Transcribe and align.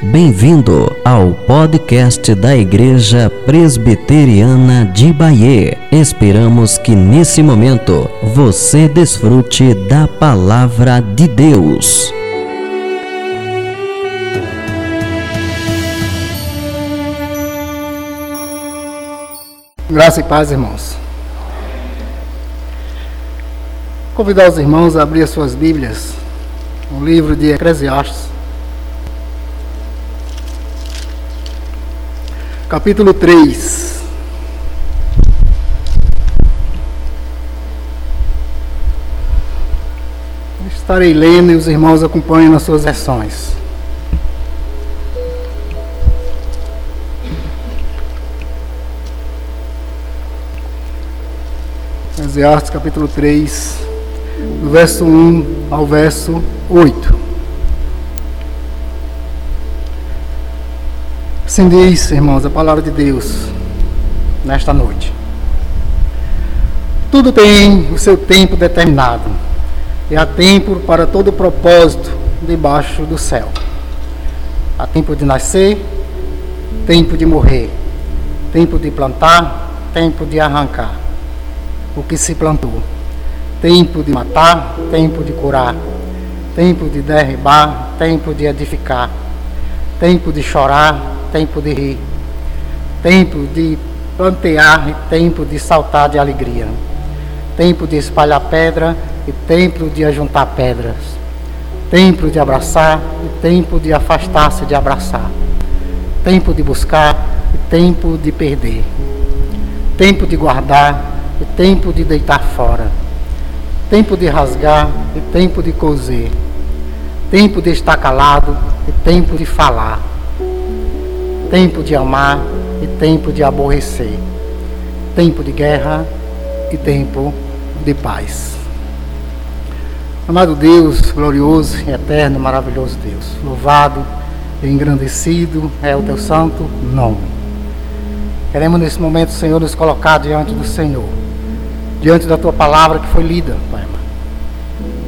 Bem-vindo 0.00 0.96
ao 1.04 1.32
podcast 1.32 2.32
da 2.32 2.56
Igreja 2.56 3.28
Presbiteriana 3.44 4.86
de 4.86 5.12
Bahia. 5.12 5.76
Esperamos 5.90 6.78
que 6.78 6.94
nesse 6.94 7.42
momento 7.42 8.08
você 8.22 8.88
desfrute 8.88 9.74
da 9.88 10.06
palavra 10.06 11.00
de 11.00 11.26
Deus. 11.26 12.14
Graça 19.90 20.20
e 20.20 20.22
paz, 20.22 20.52
irmãos. 20.52 20.96
Convidar 24.14 24.48
os 24.48 24.58
irmãos 24.58 24.96
a 24.96 25.02
abrir 25.02 25.24
as 25.24 25.30
suas 25.30 25.56
Bíblias 25.56 26.12
no 26.88 27.04
livro 27.04 27.34
de 27.34 27.50
Eclesiastes. 27.50 28.27
Capítulo 32.68 33.14
3. 33.14 34.02
Estarei 40.76 41.14
lendo 41.14 41.52
e 41.52 41.54
os 41.54 41.66
irmãos 41.66 42.02
acompanham 42.02 42.52
nas 42.52 42.62
suas 42.62 42.84
versões. 42.84 43.52
Eclesiastes 52.18 52.70
capítulo 52.70 53.08
3, 53.08 53.78
do 54.62 54.70
verso 54.70 55.04
1 55.04 55.68
ao 55.70 55.86
verso 55.86 56.42
8. 56.68 57.17
Assim 61.58 61.68
diz, 61.68 62.12
irmãos, 62.12 62.46
a 62.46 62.50
palavra 62.50 62.80
de 62.80 62.92
Deus 62.92 63.48
nesta 64.44 64.72
noite. 64.72 65.12
Tudo 67.10 67.32
tem 67.32 67.92
o 67.92 67.98
seu 67.98 68.16
tempo 68.16 68.56
determinado, 68.56 69.28
e 70.08 70.16
há 70.16 70.24
tempo 70.24 70.76
para 70.86 71.04
todo 71.04 71.32
propósito 71.32 72.12
debaixo 72.46 73.02
do 73.02 73.18
céu. 73.18 73.48
Há 74.78 74.86
tempo 74.86 75.16
de 75.16 75.24
nascer, 75.24 75.84
tempo 76.86 77.16
de 77.16 77.26
morrer, 77.26 77.68
tempo 78.52 78.78
de 78.78 78.92
plantar, 78.92 79.68
tempo 79.92 80.24
de 80.24 80.38
arrancar 80.38 80.94
o 81.96 82.04
que 82.04 82.16
se 82.16 82.36
plantou, 82.36 82.80
tempo 83.60 84.04
de 84.04 84.12
matar, 84.12 84.76
tempo 84.92 85.24
de 85.24 85.32
curar, 85.32 85.74
tempo 86.54 86.88
de 86.88 87.02
derribar, 87.02 87.94
tempo 87.98 88.32
de 88.32 88.44
edificar, 88.44 89.10
tempo 89.98 90.30
de 90.30 90.40
chorar, 90.40 91.17
tempo 91.32 91.60
de 91.60 91.72
rir, 91.72 91.98
tempo 93.02 93.46
de 93.54 93.78
plantear 94.16 94.88
e 94.88 94.94
tempo 95.08 95.44
de 95.44 95.58
saltar 95.58 96.08
de 96.08 96.18
alegria, 96.18 96.66
tempo 97.56 97.86
de 97.86 97.96
espalhar 97.96 98.40
pedra 98.40 98.96
e 99.26 99.32
tempo 99.32 99.88
de 99.88 100.04
ajuntar 100.04 100.46
pedras, 100.56 100.96
tempo 101.90 102.28
de 102.28 102.38
abraçar 102.38 103.00
e 103.24 103.40
tempo 103.40 103.78
de 103.78 103.92
afastar-se 103.92 104.64
de 104.66 104.74
abraçar, 104.74 105.30
tempo 106.24 106.52
de 106.52 106.62
buscar 106.62 107.16
e 107.54 107.58
tempo 107.70 108.18
de 108.18 108.32
perder, 108.32 108.82
tempo 109.96 110.26
de 110.26 110.36
guardar 110.36 111.20
e 111.40 111.44
tempo 111.56 111.92
de 111.92 112.02
deitar 112.02 112.42
fora, 112.42 112.90
tempo 113.88 114.16
de 114.16 114.26
rasgar 114.26 114.88
e 115.14 115.20
tempo 115.32 115.62
de 115.62 115.72
coser, 115.72 116.30
tempo 117.30 117.62
de 117.62 117.70
estar 117.70 117.96
calado 117.96 118.56
e 118.88 118.92
tempo 118.92 119.36
de 119.36 119.46
falar 119.46 120.17
tempo 121.50 121.82
de 121.82 121.96
amar 121.96 122.40
e 122.82 122.86
tempo 122.98 123.32
de 123.32 123.42
aborrecer, 123.42 124.18
tempo 125.16 125.42
de 125.42 125.50
guerra 125.50 126.06
e 126.70 126.76
tempo 126.76 127.32
de 127.84 127.94
paz. 127.94 128.56
Amado 130.28 130.54
Deus, 130.54 131.10
glorioso 131.10 131.78
eterno, 131.88 132.38
maravilhoso 132.38 132.98
Deus, 133.02 133.24
louvado 133.42 134.04
e 134.62 134.68
engrandecido 134.68 135.70
é 135.82 135.96
o 135.96 136.02
teu 136.02 136.18
santo 136.18 136.68
nome. 136.92 137.16
Queremos 138.52 138.78
nesse 138.78 139.00
momento, 139.00 139.32
Senhor, 139.32 139.58
nos 139.58 139.74
colocar 139.74 140.18
diante 140.18 140.52
do 140.52 140.66
Senhor, 140.66 141.08
diante 142.02 142.26
da 142.26 142.36
tua 142.36 142.52
palavra 142.52 142.98
que 142.98 143.06
foi 143.06 143.22
lida, 143.22 143.56
Pai, 143.70 143.84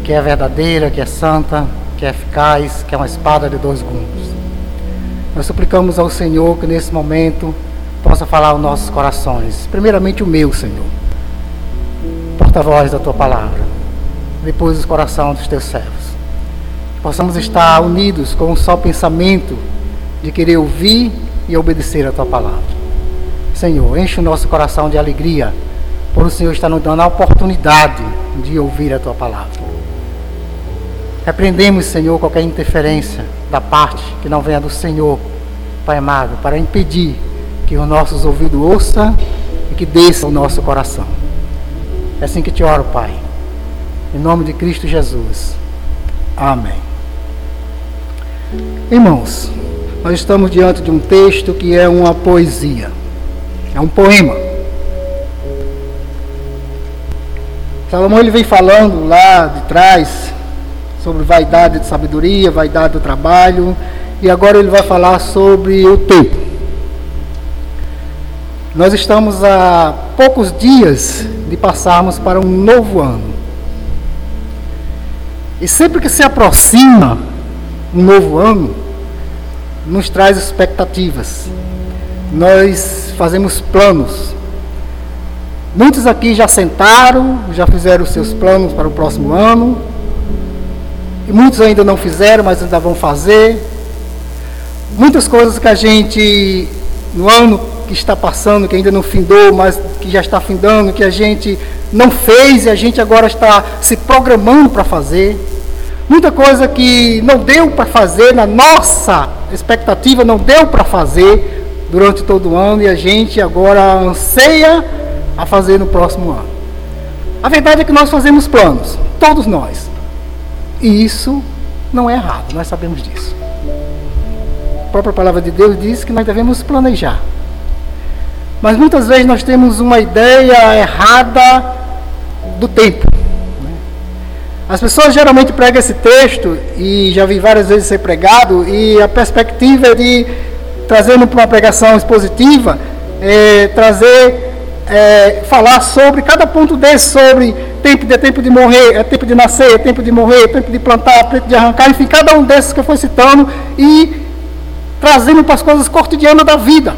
que 0.04 0.12
é 0.12 0.22
verdadeira, 0.22 0.90
que 0.90 1.02
é 1.02 1.06
santa, 1.06 1.66
que 1.98 2.06
é 2.06 2.10
eficaz, 2.10 2.82
que 2.88 2.94
é 2.94 2.98
uma 2.98 3.06
espada 3.06 3.50
de 3.50 3.58
dois 3.58 3.82
gumes 3.82 4.19
nós 5.40 5.46
suplicamos 5.46 5.98
ao 5.98 6.10
Senhor 6.10 6.58
que 6.58 6.66
nesse 6.66 6.92
momento 6.92 7.54
possa 8.02 8.26
falar 8.26 8.48
aos 8.48 8.60
nossos 8.60 8.90
corações. 8.90 9.66
Primeiramente 9.70 10.22
o 10.22 10.26
meu, 10.26 10.52
Senhor, 10.52 10.84
porta-voz 12.36 12.90
da 12.90 12.98
tua 12.98 13.14
palavra. 13.14 13.62
Depois 14.44 14.84
o 14.84 14.86
coração 14.86 15.32
dos 15.32 15.46
teus 15.46 15.64
servos. 15.64 16.10
Que 16.94 17.00
possamos 17.00 17.36
estar 17.36 17.80
unidos 17.80 18.34
com 18.34 18.52
um 18.52 18.56
só 18.56 18.76
pensamento 18.76 19.56
de 20.22 20.30
querer 20.30 20.58
ouvir 20.58 21.10
e 21.48 21.56
obedecer 21.56 22.06
a 22.06 22.12
tua 22.12 22.26
palavra. 22.26 22.60
Senhor, 23.54 23.96
enche 23.96 24.20
o 24.20 24.22
nosso 24.22 24.46
coração 24.46 24.90
de 24.90 24.98
alegria 24.98 25.54
por 26.12 26.26
o 26.26 26.30
Senhor 26.30 26.52
estar 26.52 26.68
nos 26.68 26.82
dando 26.82 27.00
a 27.00 27.06
oportunidade 27.06 28.04
de 28.44 28.58
ouvir 28.58 28.92
a 28.92 28.98
tua 28.98 29.14
palavra. 29.14 29.59
Repreendemos, 31.30 31.84
Senhor, 31.84 32.18
qualquer 32.18 32.40
interferência 32.40 33.24
da 33.52 33.60
parte 33.60 34.02
que 34.20 34.28
não 34.28 34.42
venha 34.42 34.60
do 34.60 34.68
Senhor, 34.68 35.16
Pai 35.86 35.96
amado, 35.96 36.36
para 36.42 36.58
impedir 36.58 37.14
que 37.68 37.76
os 37.76 37.86
nossos 37.86 38.24
ouvidos 38.24 38.60
ouçam 38.60 39.16
e 39.70 39.74
que 39.76 39.86
desça 39.86 40.26
o 40.26 40.30
nosso 40.32 40.60
coração. 40.60 41.04
É 42.20 42.24
assim 42.24 42.42
que 42.42 42.50
te 42.50 42.64
oro, 42.64 42.82
Pai. 42.92 43.14
Em 44.12 44.18
nome 44.18 44.42
de 44.42 44.52
Cristo 44.52 44.88
Jesus. 44.88 45.54
Amém. 46.36 46.74
Irmãos, 48.90 49.52
nós 50.02 50.14
estamos 50.14 50.50
diante 50.50 50.82
de 50.82 50.90
um 50.90 50.98
texto 50.98 51.54
que 51.54 51.78
é 51.78 51.88
uma 51.88 52.12
poesia. 52.12 52.90
É 53.72 53.80
um 53.80 53.86
poema. 53.86 54.34
Salomão 57.88 58.18
ele 58.18 58.32
vem 58.32 58.42
falando 58.42 59.06
lá 59.06 59.46
de 59.46 59.60
trás 59.68 60.39
sobre 61.02 61.22
vaidade 61.22 61.80
de 61.80 61.86
sabedoria, 61.86 62.50
vaidade 62.50 62.94
do 62.94 63.00
trabalho, 63.00 63.76
e 64.22 64.30
agora 64.30 64.58
ele 64.58 64.68
vai 64.68 64.82
falar 64.82 65.18
sobre 65.18 65.86
o 65.86 65.96
tempo. 65.98 66.36
Nós 68.74 68.92
estamos 68.92 69.42
a 69.42 69.94
poucos 70.16 70.56
dias 70.56 71.24
de 71.48 71.56
passarmos 71.56 72.18
para 72.18 72.38
um 72.38 72.48
novo 72.48 73.00
ano. 73.00 73.34
E 75.60 75.66
sempre 75.66 76.00
que 76.00 76.08
se 76.08 76.22
aproxima 76.22 77.18
um 77.94 78.02
novo 78.02 78.38
ano, 78.38 78.74
nos 79.86 80.08
traz 80.08 80.38
expectativas. 80.38 81.48
Nós 82.32 83.12
fazemos 83.16 83.60
planos. 83.60 84.34
Muitos 85.74 86.06
aqui 86.06 86.34
já 86.34 86.46
sentaram, 86.46 87.40
já 87.52 87.66
fizeram 87.66 88.06
seus 88.06 88.32
planos 88.32 88.72
para 88.72 88.86
o 88.86 88.90
próximo 88.90 89.32
ano, 89.32 89.89
e 91.30 91.32
muitos 91.32 91.60
ainda 91.60 91.84
não 91.84 91.96
fizeram, 91.96 92.42
mas 92.42 92.60
ainda 92.60 92.80
vão 92.80 92.92
fazer. 92.92 93.56
Muitas 94.98 95.28
coisas 95.28 95.60
que 95.60 95.68
a 95.68 95.76
gente, 95.76 96.66
no 97.14 97.30
ano 97.30 97.60
que 97.86 97.92
está 97.92 98.16
passando, 98.16 98.66
que 98.66 98.74
ainda 98.74 98.90
não 98.90 99.00
findou, 99.00 99.52
mas 99.54 99.78
que 100.00 100.10
já 100.10 100.20
está 100.20 100.40
findando, 100.40 100.92
que 100.92 101.04
a 101.04 101.08
gente 101.08 101.56
não 101.92 102.10
fez 102.10 102.64
e 102.64 102.68
a 102.68 102.74
gente 102.74 103.00
agora 103.00 103.28
está 103.28 103.64
se 103.80 103.96
programando 103.96 104.70
para 104.70 104.82
fazer. 104.82 105.38
Muita 106.08 106.32
coisa 106.32 106.66
que 106.66 107.22
não 107.22 107.38
deu 107.38 107.70
para 107.70 107.86
fazer, 107.86 108.34
na 108.34 108.44
nossa 108.44 109.28
expectativa, 109.52 110.24
não 110.24 110.36
deu 110.36 110.66
para 110.66 110.82
fazer 110.82 111.64
durante 111.92 112.24
todo 112.24 112.50
o 112.50 112.56
ano 112.56 112.82
e 112.82 112.88
a 112.88 112.96
gente 112.96 113.40
agora 113.40 114.00
anseia 114.00 114.84
a 115.38 115.46
fazer 115.46 115.78
no 115.78 115.86
próximo 115.86 116.32
ano. 116.32 116.48
A 117.40 117.48
verdade 117.48 117.82
é 117.82 117.84
que 117.84 117.92
nós 117.92 118.10
fazemos 118.10 118.48
planos, 118.48 118.98
todos 119.20 119.46
nós. 119.46 119.88
E 120.80 121.04
isso 121.04 121.42
não 121.92 122.08
é 122.08 122.14
errado, 122.14 122.54
nós 122.54 122.66
sabemos 122.66 123.02
disso. 123.02 123.34
A 124.86 124.90
própria 124.90 125.12
palavra 125.12 125.40
de 125.40 125.50
Deus 125.50 125.78
diz 125.80 126.04
que 126.04 126.12
nós 126.12 126.24
devemos 126.24 126.62
planejar. 126.62 127.20
Mas 128.62 128.76
muitas 128.76 129.08
vezes 129.08 129.26
nós 129.26 129.42
temos 129.42 129.80
uma 129.80 129.98
ideia 129.98 130.76
errada 130.76 131.74
do 132.58 132.68
tempo. 132.68 133.06
Né? 133.62 133.70
As 134.68 134.80
pessoas 134.80 135.14
geralmente 135.14 135.52
pregam 135.52 135.78
esse 135.78 135.94
texto, 135.94 136.58
e 136.76 137.10
já 137.12 137.24
vi 137.26 137.38
várias 137.38 137.68
vezes 137.68 137.86
ser 137.86 137.98
pregado, 137.98 138.68
e 138.68 139.00
a 139.00 139.08
perspectiva 139.08 139.88
é 139.88 139.94
de, 139.94 140.26
trazendo 140.88 141.26
para 141.26 141.40
uma 141.40 141.46
pregação 141.46 141.96
expositiva, 141.96 142.78
é, 143.20 143.68
trazer, 143.68 144.50
é, 144.86 145.42
falar 145.48 145.80
sobre 145.82 146.22
cada 146.22 146.46
ponto 146.46 146.76
desse, 146.76 147.10
sobre 147.10 147.54
tempo 147.82 148.06
de 148.06 148.16
tempo 148.18 148.42
de 148.42 148.50
morrer, 148.50 148.94
é 148.96 149.02
tempo 149.02 149.26
de 149.26 149.34
nascer, 149.34 149.74
é 149.74 149.78
tempo 149.78 150.02
de 150.02 150.12
morrer, 150.12 150.44
é 150.44 150.48
tempo 150.48 150.70
de 150.70 150.78
plantar, 150.78 151.18
é 151.18 151.24
tempo 151.24 151.48
de 151.48 151.54
arrancar, 151.54 151.90
enfim, 151.90 152.06
cada 152.06 152.36
um 152.38 152.42
desses 152.42 152.72
que 152.72 152.80
eu 152.80 152.84
fui 152.84 152.96
citando, 152.96 153.48
e 153.78 154.22
trazendo 155.00 155.42
para 155.42 155.54
as 155.54 155.62
coisas 155.62 155.88
cotidianas 155.88 156.44
da 156.44 156.56
vida. 156.56 156.94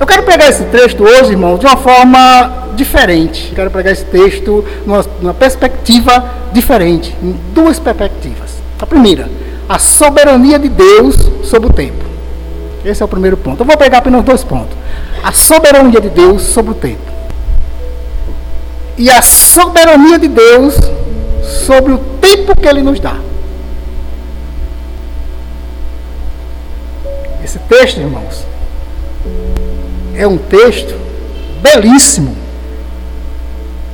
Eu 0.00 0.06
quero 0.06 0.22
pegar 0.24 0.48
esse 0.48 0.64
texto 0.64 1.04
hoje, 1.04 1.32
irmão, 1.32 1.56
de 1.56 1.66
uma 1.66 1.76
forma 1.76 2.70
diferente. 2.74 3.50
Eu 3.50 3.56
quero 3.56 3.70
pegar 3.70 3.92
esse 3.92 4.04
texto 4.06 4.64
numa, 4.84 5.04
numa 5.20 5.34
perspectiva 5.34 6.24
diferente, 6.52 7.14
em 7.22 7.36
duas 7.54 7.78
perspectivas. 7.78 8.50
A 8.80 8.86
primeira, 8.86 9.30
a 9.68 9.78
soberania 9.78 10.58
de 10.58 10.68
Deus 10.68 11.16
sobre 11.44 11.70
o 11.70 11.72
tempo. 11.72 12.02
Esse 12.84 13.00
é 13.02 13.04
o 13.04 13.08
primeiro 13.08 13.36
ponto. 13.36 13.60
Eu 13.60 13.66
vou 13.66 13.76
pegar 13.76 13.98
apenas 13.98 14.24
dois 14.24 14.42
pontos. 14.42 14.76
A 15.22 15.30
soberania 15.30 16.00
de 16.00 16.08
Deus 16.08 16.42
sobre 16.42 16.72
o 16.72 16.74
tempo. 16.74 17.11
E 18.96 19.10
a 19.10 19.22
soberania 19.22 20.18
de 20.18 20.28
Deus 20.28 20.74
sobre 21.66 21.92
o 21.92 21.98
tempo 22.20 22.58
que 22.58 22.68
Ele 22.68 22.82
nos 22.82 23.00
dá. 23.00 23.16
Esse 27.42 27.58
texto, 27.58 27.98
irmãos, 27.98 28.46
é 30.14 30.26
um 30.26 30.38
texto 30.38 30.94
belíssimo, 31.60 32.36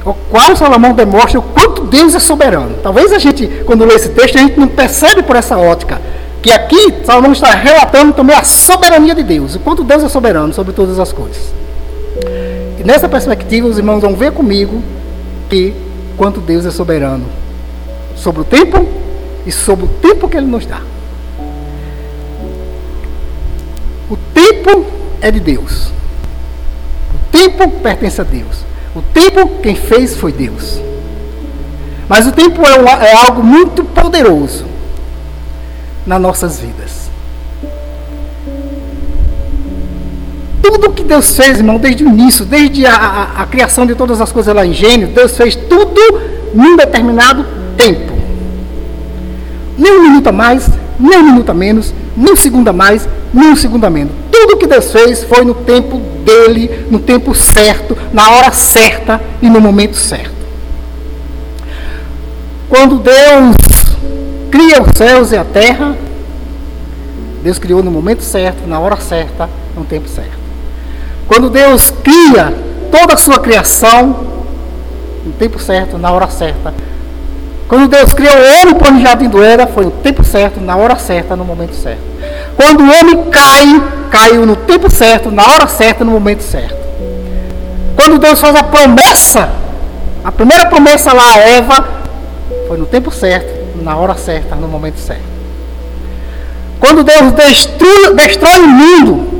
o 0.04 0.14
qual 0.30 0.56
Salomão 0.56 0.92
demonstra 0.92 1.38
o 1.38 1.42
quanto 1.42 1.84
Deus 1.84 2.14
é 2.14 2.18
soberano. 2.18 2.76
Talvez 2.82 3.12
a 3.12 3.18
gente, 3.18 3.46
quando 3.66 3.84
lê 3.84 3.94
esse 3.94 4.10
texto, 4.10 4.36
a 4.36 4.40
gente 4.40 4.58
não 4.58 4.68
percebe 4.68 5.22
por 5.22 5.36
essa 5.36 5.56
ótica. 5.56 6.00
Que 6.40 6.52
aqui 6.52 7.04
Salomão 7.04 7.32
está 7.32 7.50
relatando 7.50 8.12
também 8.12 8.36
a 8.36 8.44
soberania 8.44 9.14
de 9.14 9.22
Deus, 9.22 9.56
o 9.56 9.60
quanto 9.60 9.82
Deus 9.82 10.04
é 10.04 10.08
soberano 10.08 10.52
sobre 10.52 10.72
todas 10.72 10.98
as 10.98 11.12
coisas. 11.12 11.52
Nessa 12.88 13.06
perspectiva, 13.06 13.68
os 13.68 13.76
irmãos 13.76 14.00
vão 14.00 14.16
ver 14.16 14.32
comigo 14.32 14.82
que 15.50 15.74
quanto 16.16 16.40
Deus 16.40 16.64
é 16.64 16.70
soberano 16.70 17.26
sobre 18.16 18.40
o 18.40 18.44
tempo 18.44 18.88
e 19.44 19.52
sobre 19.52 19.84
o 19.84 19.88
tempo 19.88 20.26
que 20.26 20.38
Ele 20.38 20.46
nos 20.46 20.64
dá. 20.64 20.80
O 24.08 24.16
tempo 24.32 24.86
é 25.20 25.30
de 25.30 25.38
Deus. 25.38 25.88
O 27.14 27.30
tempo 27.30 27.68
pertence 27.82 28.22
a 28.22 28.24
Deus. 28.24 28.64
O 28.96 29.02
tempo 29.02 29.60
quem 29.62 29.76
fez 29.76 30.16
foi 30.16 30.32
Deus. 30.32 30.80
Mas 32.08 32.26
o 32.26 32.32
tempo 32.32 32.62
é, 32.64 33.06
é 33.06 33.16
algo 33.26 33.42
muito 33.42 33.84
poderoso 33.84 34.64
nas 36.06 36.18
nossas 36.18 36.58
vidas. 36.58 37.07
Tudo 40.62 40.90
que 40.90 41.02
Deus 41.02 41.36
fez, 41.36 41.58
irmão, 41.58 41.78
desde 41.78 42.04
o 42.04 42.08
início, 42.08 42.44
desde 42.44 42.84
a, 42.84 42.94
a, 42.94 43.42
a 43.42 43.46
criação 43.46 43.86
de 43.86 43.94
todas 43.94 44.20
as 44.20 44.32
coisas 44.32 44.54
lá 44.54 44.66
em 44.66 44.72
Gênesis, 44.72 45.14
Deus 45.14 45.36
fez 45.36 45.54
tudo 45.54 46.00
num 46.54 46.76
determinado 46.76 47.44
tempo. 47.76 48.12
Nem 49.76 49.92
um 49.92 50.02
minuto 50.02 50.26
a 50.26 50.32
mais, 50.32 50.68
nem 50.98 51.18
um 51.18 51.22
minuto 51.22 51.50
a 51.50 51.54
menos, 51.54 51.94
nem 52.16 52.32
um 52.32 52.36
segundo 52.36 52.68
a 52.68 52.72
mais, 52.72 53.08
nem 53.32 53.50
um 53.50 53.56
segundo 53.56 53.84
a 53.84 53.90
menos. 53.90 54.12
Tudo 54.30 54.56
que 54.56 54.66
Deus 54.66 54.90
fez 54.90 55.24
foi 55.24 55.44
no 55.44 55.54
tempo 55.54 55.98
dele, 56.24 56.86
no 56.90 56.98
tempo 56.98 57.34
certo, 57.34 57.96
na 58.12 58.30
hora 58.30 58.50
certa 58.52 59.20
e 59.40 59.48
no 59.48 59.60
momento 59.60 59.96
certo. 59.96 60.36
Quando 62.68 62.98
Deus 62.98 63.56
cria 64.50 64.82
os 64.82 64.96
céus 64.96 65.32
e 65.32 65.36
a 65.36 65.44
terra, 65.44 65.96
Deus 67.42 67.58
criou 67.58 67.82
no 67.82 67.90
momento 67.90 68.22
certo, 68.22 68.66
na 68.66 68.78
hora 68.78 68.96
certa, 68.96 69.48
no 69.76 69.84
tempo 69.84 70.08
certo. 70.08 70.37
Quando 71.28 71.50
Deus 71.50 71.90
cria 72.02 72.54
toda 72.90 73.14
a 73.14 73.16
sua 73.18 73.38
criação, 73.38 74.26
no 75.24 75.32
tempo 75.32 75.58
certo, 75.58 75.98
na 75.98 76.10
hora 76.10 76.28
certa. 76.28 76.74
Quando 77.68 77.86
Deus 77.86 78.14
criou 78.14 78.34
o 78.34 78.62
homem 78.62 78.74
para 78.74 78.94
o 78.94 79.00
jardim 79.00 79.28
do 79.28 79.44
Éden, 79.44 79.66
foi 79.66 79.84
no 79.84 79.90
tempo 79.90 80.24
certo, 80.24 80.58
na 80.58 80.74
hora 80.74 80.96
certa, 80.96 81.36
no 81.36 81.44
momento 81.44 81.74
certo. 81.74 82.00
Quando 82.56 82.80
o 82.80 82.84
homem 82.84 83.30
cai, 83.30 83.82
caiu 84.10 84.46
no 84.46 84.56
tempo 84.56 84.90
certo, 84.90 85.30
na 85.30 85.46
hora 85.46 85.68
certa, 85.68 86.02
no 86.02 86.12
momento 86.12 86.42
certo. 86.42 86.78
Quando 87.94 88.18
Deus 88.18 88.40
faz 88.40 88.56
a 88.56 88.62
promessa, 88.62 89.50
a 90.24 90.32
primeira 90.32 90.64
promessa 90.66 91.12
lá 91.12 91.34
a 91.34 91.38
Eva, 91.38 91.88
foi 92.66 92.78
no 92.78 92.86
tempo 92.86 93.10
certo, 93.10 93.82
na 93.82 93.96
hora 93.96 94.14
certa, 94.14 94.56
no 94.56 94.66
momento 94.66 94.98
certo. 94.98 95.28
Quando 96.80 97.04
Deus 97.04 97.32
destrói, 97.32 98.14
destrói 98.14 98.60
o 98.60 98.68
mundo, 98.68 99.38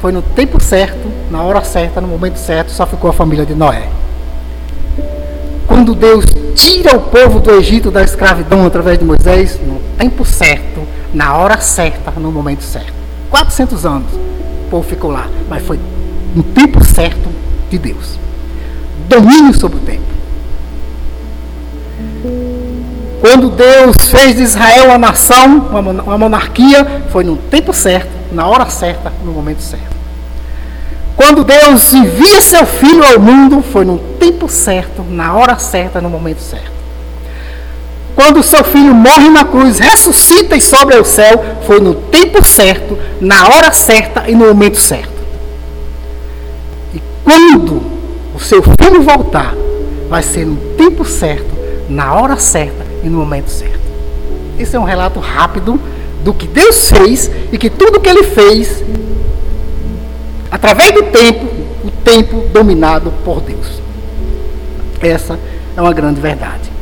foi 0.00 0.12
no 0.12 0.22
tempo 0.22 0.62
certo, 0.62 1.10
na 1.30 1.42
hora 1.42 1.62
certa, 1.64 2.00
no 2.00 2.08
momento 2.08 2.36
certo, 2.36 2.70
só 2.70 2.86
ficou 2.86 3.10
a 3.10 3.12
família 3.12 3.46
de 3.46 3.54
Noé. 3.54 3.88
Quando 5.66 5.94
Deus 5.94 6.24
tira 6.54 6.96
o 6.96 7.00
povo 7.00 7.40
do 7.40 7.50
Egito 7.52 7.90
da 7.90 8.02
escravidão 8.02 8.64
através 8.64 8.98
de 8.98 9.04
Moisés, 9.04 9.58
no 9.66 9.80
tempo 9.98 10.24
certo, 10.24 10.82
na 11.12 11.36
hora 11.36 11.60
certa, 11.60 12.10
no 12.12 12.30
momento 12.30 12.62
certo. 12.62 12.94
400 13.30 13.84
anos 13.84 14.12
o 14.66 14.70
povo 14.70 14.88
ficou 14.88 15.10
lá, 15.10 15.28
mas 15.48 15.64
foi 15.64 15.78
no 16.34 16.42
tempo 16.42 16.84
certo 16.84 17.28
de 17.70 17.78
Deus. 17.78 18.18
Domínio 19.08 19.54
sobre 19.54 19.78
o 19.78 19.80
tempo. 19.80 20.15
Quando 23.20 23.48
Deus 23.50 23.96
fez 24.10 24.36
de 24.36 24.42
Israel 24.42 24.86
uma 24.86 24.98
nação, 24.98 25.68
uma 25.70 26.18
monarquia, 26.18 27.02
foi 27.10 27.24
no 27.24 27.36
tempo 27.36 27.72
certo, 27.72 28.10
na 28.30 28.46
hora 28.46 28.68
certa, 28.68 29.12
no 29.24 29.32
momento 29.32 29.62
certo. 29.62 29.96
Quando 31.16 31.42
Deus 31.42 31.94
envia 31.94 32.40
seu 32.42 32.66
filho 32.66 33.02
ao 33.04 33.18
mundo, 33.18 33.64
foi 33.72 33.86
no 33.86 33.98
tempo 33.98 34.48
certo, 34.48 35.02
na 35.08 35.34
hora 35.34 35.58
certa, 35.58 36.00
no 36.00 36.10
momento 36.10 36.40
certo. 36.40 36.76
Quando 38.14 38.42
seu 38.42 38.62
filho 38.64 38.94
morre 38.94 39.30
na 39.30 39.44
cruz, 39.44 39.78
ressuscita 39.78 40.56
e 40.56 40.60
sobe 40.60 40.94
ao 40.94 41.04
céu, 41.04 41.42
foi 41.66 41.80
no 41.80 41.94
tempo 41.94 42.44
certo, 42.44 42.98
na 43.20 43.48
hora 43.48 43.72
certa 43.72 44.24
e 44.28 44.34
no 44.34 44.46
momento 44.46 44.78
certo. 44.78 45.22
E 46.94 47.02
quando 47.24 47.82
o 48.34 48.40
seu 48.40 48.62
filho 48.62 49.02
voltar, 49.02 49.54
vai 50.08 50.22
ser 50.22 50.46
no 50.46 50.56
tempo 50.76 51.04
certo, 51.04 51.56
na 51.88 52.14
hora 52.14 52.36
certa 52.36 52.85
e 53.06 53.08
no 53.08 53.18
momento 53.18 53.48
certo. 53.48 53.78
Esse 54.58 54.74
é 54.74 54.80
um 54.80 54.84
relato 54.84 55.20
rápido 55.20 55.80
do 56.24 56.34
que 56.34 56.48
Deus 56.48 56.90
fez 56.90 57.30
e 57.52 57.56
que 57.56 57.70
tudo 57.70 58.00
que 58.00 58.08
ele 58.08 58.24
fez 58.24 58.82
através 60.50 60.92
do 60.92 61.04
tempo, 61.04 61.46
o 61.84 61.90
tempo 62.04 62.44
dominado 62.52 63.12
por 63.24 63.40
Deus. 63.40 63.80
Essa 65.00 65.38
é 65.76 65.80
uma 65.80 65.92
grande 65.92 66.20
verdade. 66.20 66.72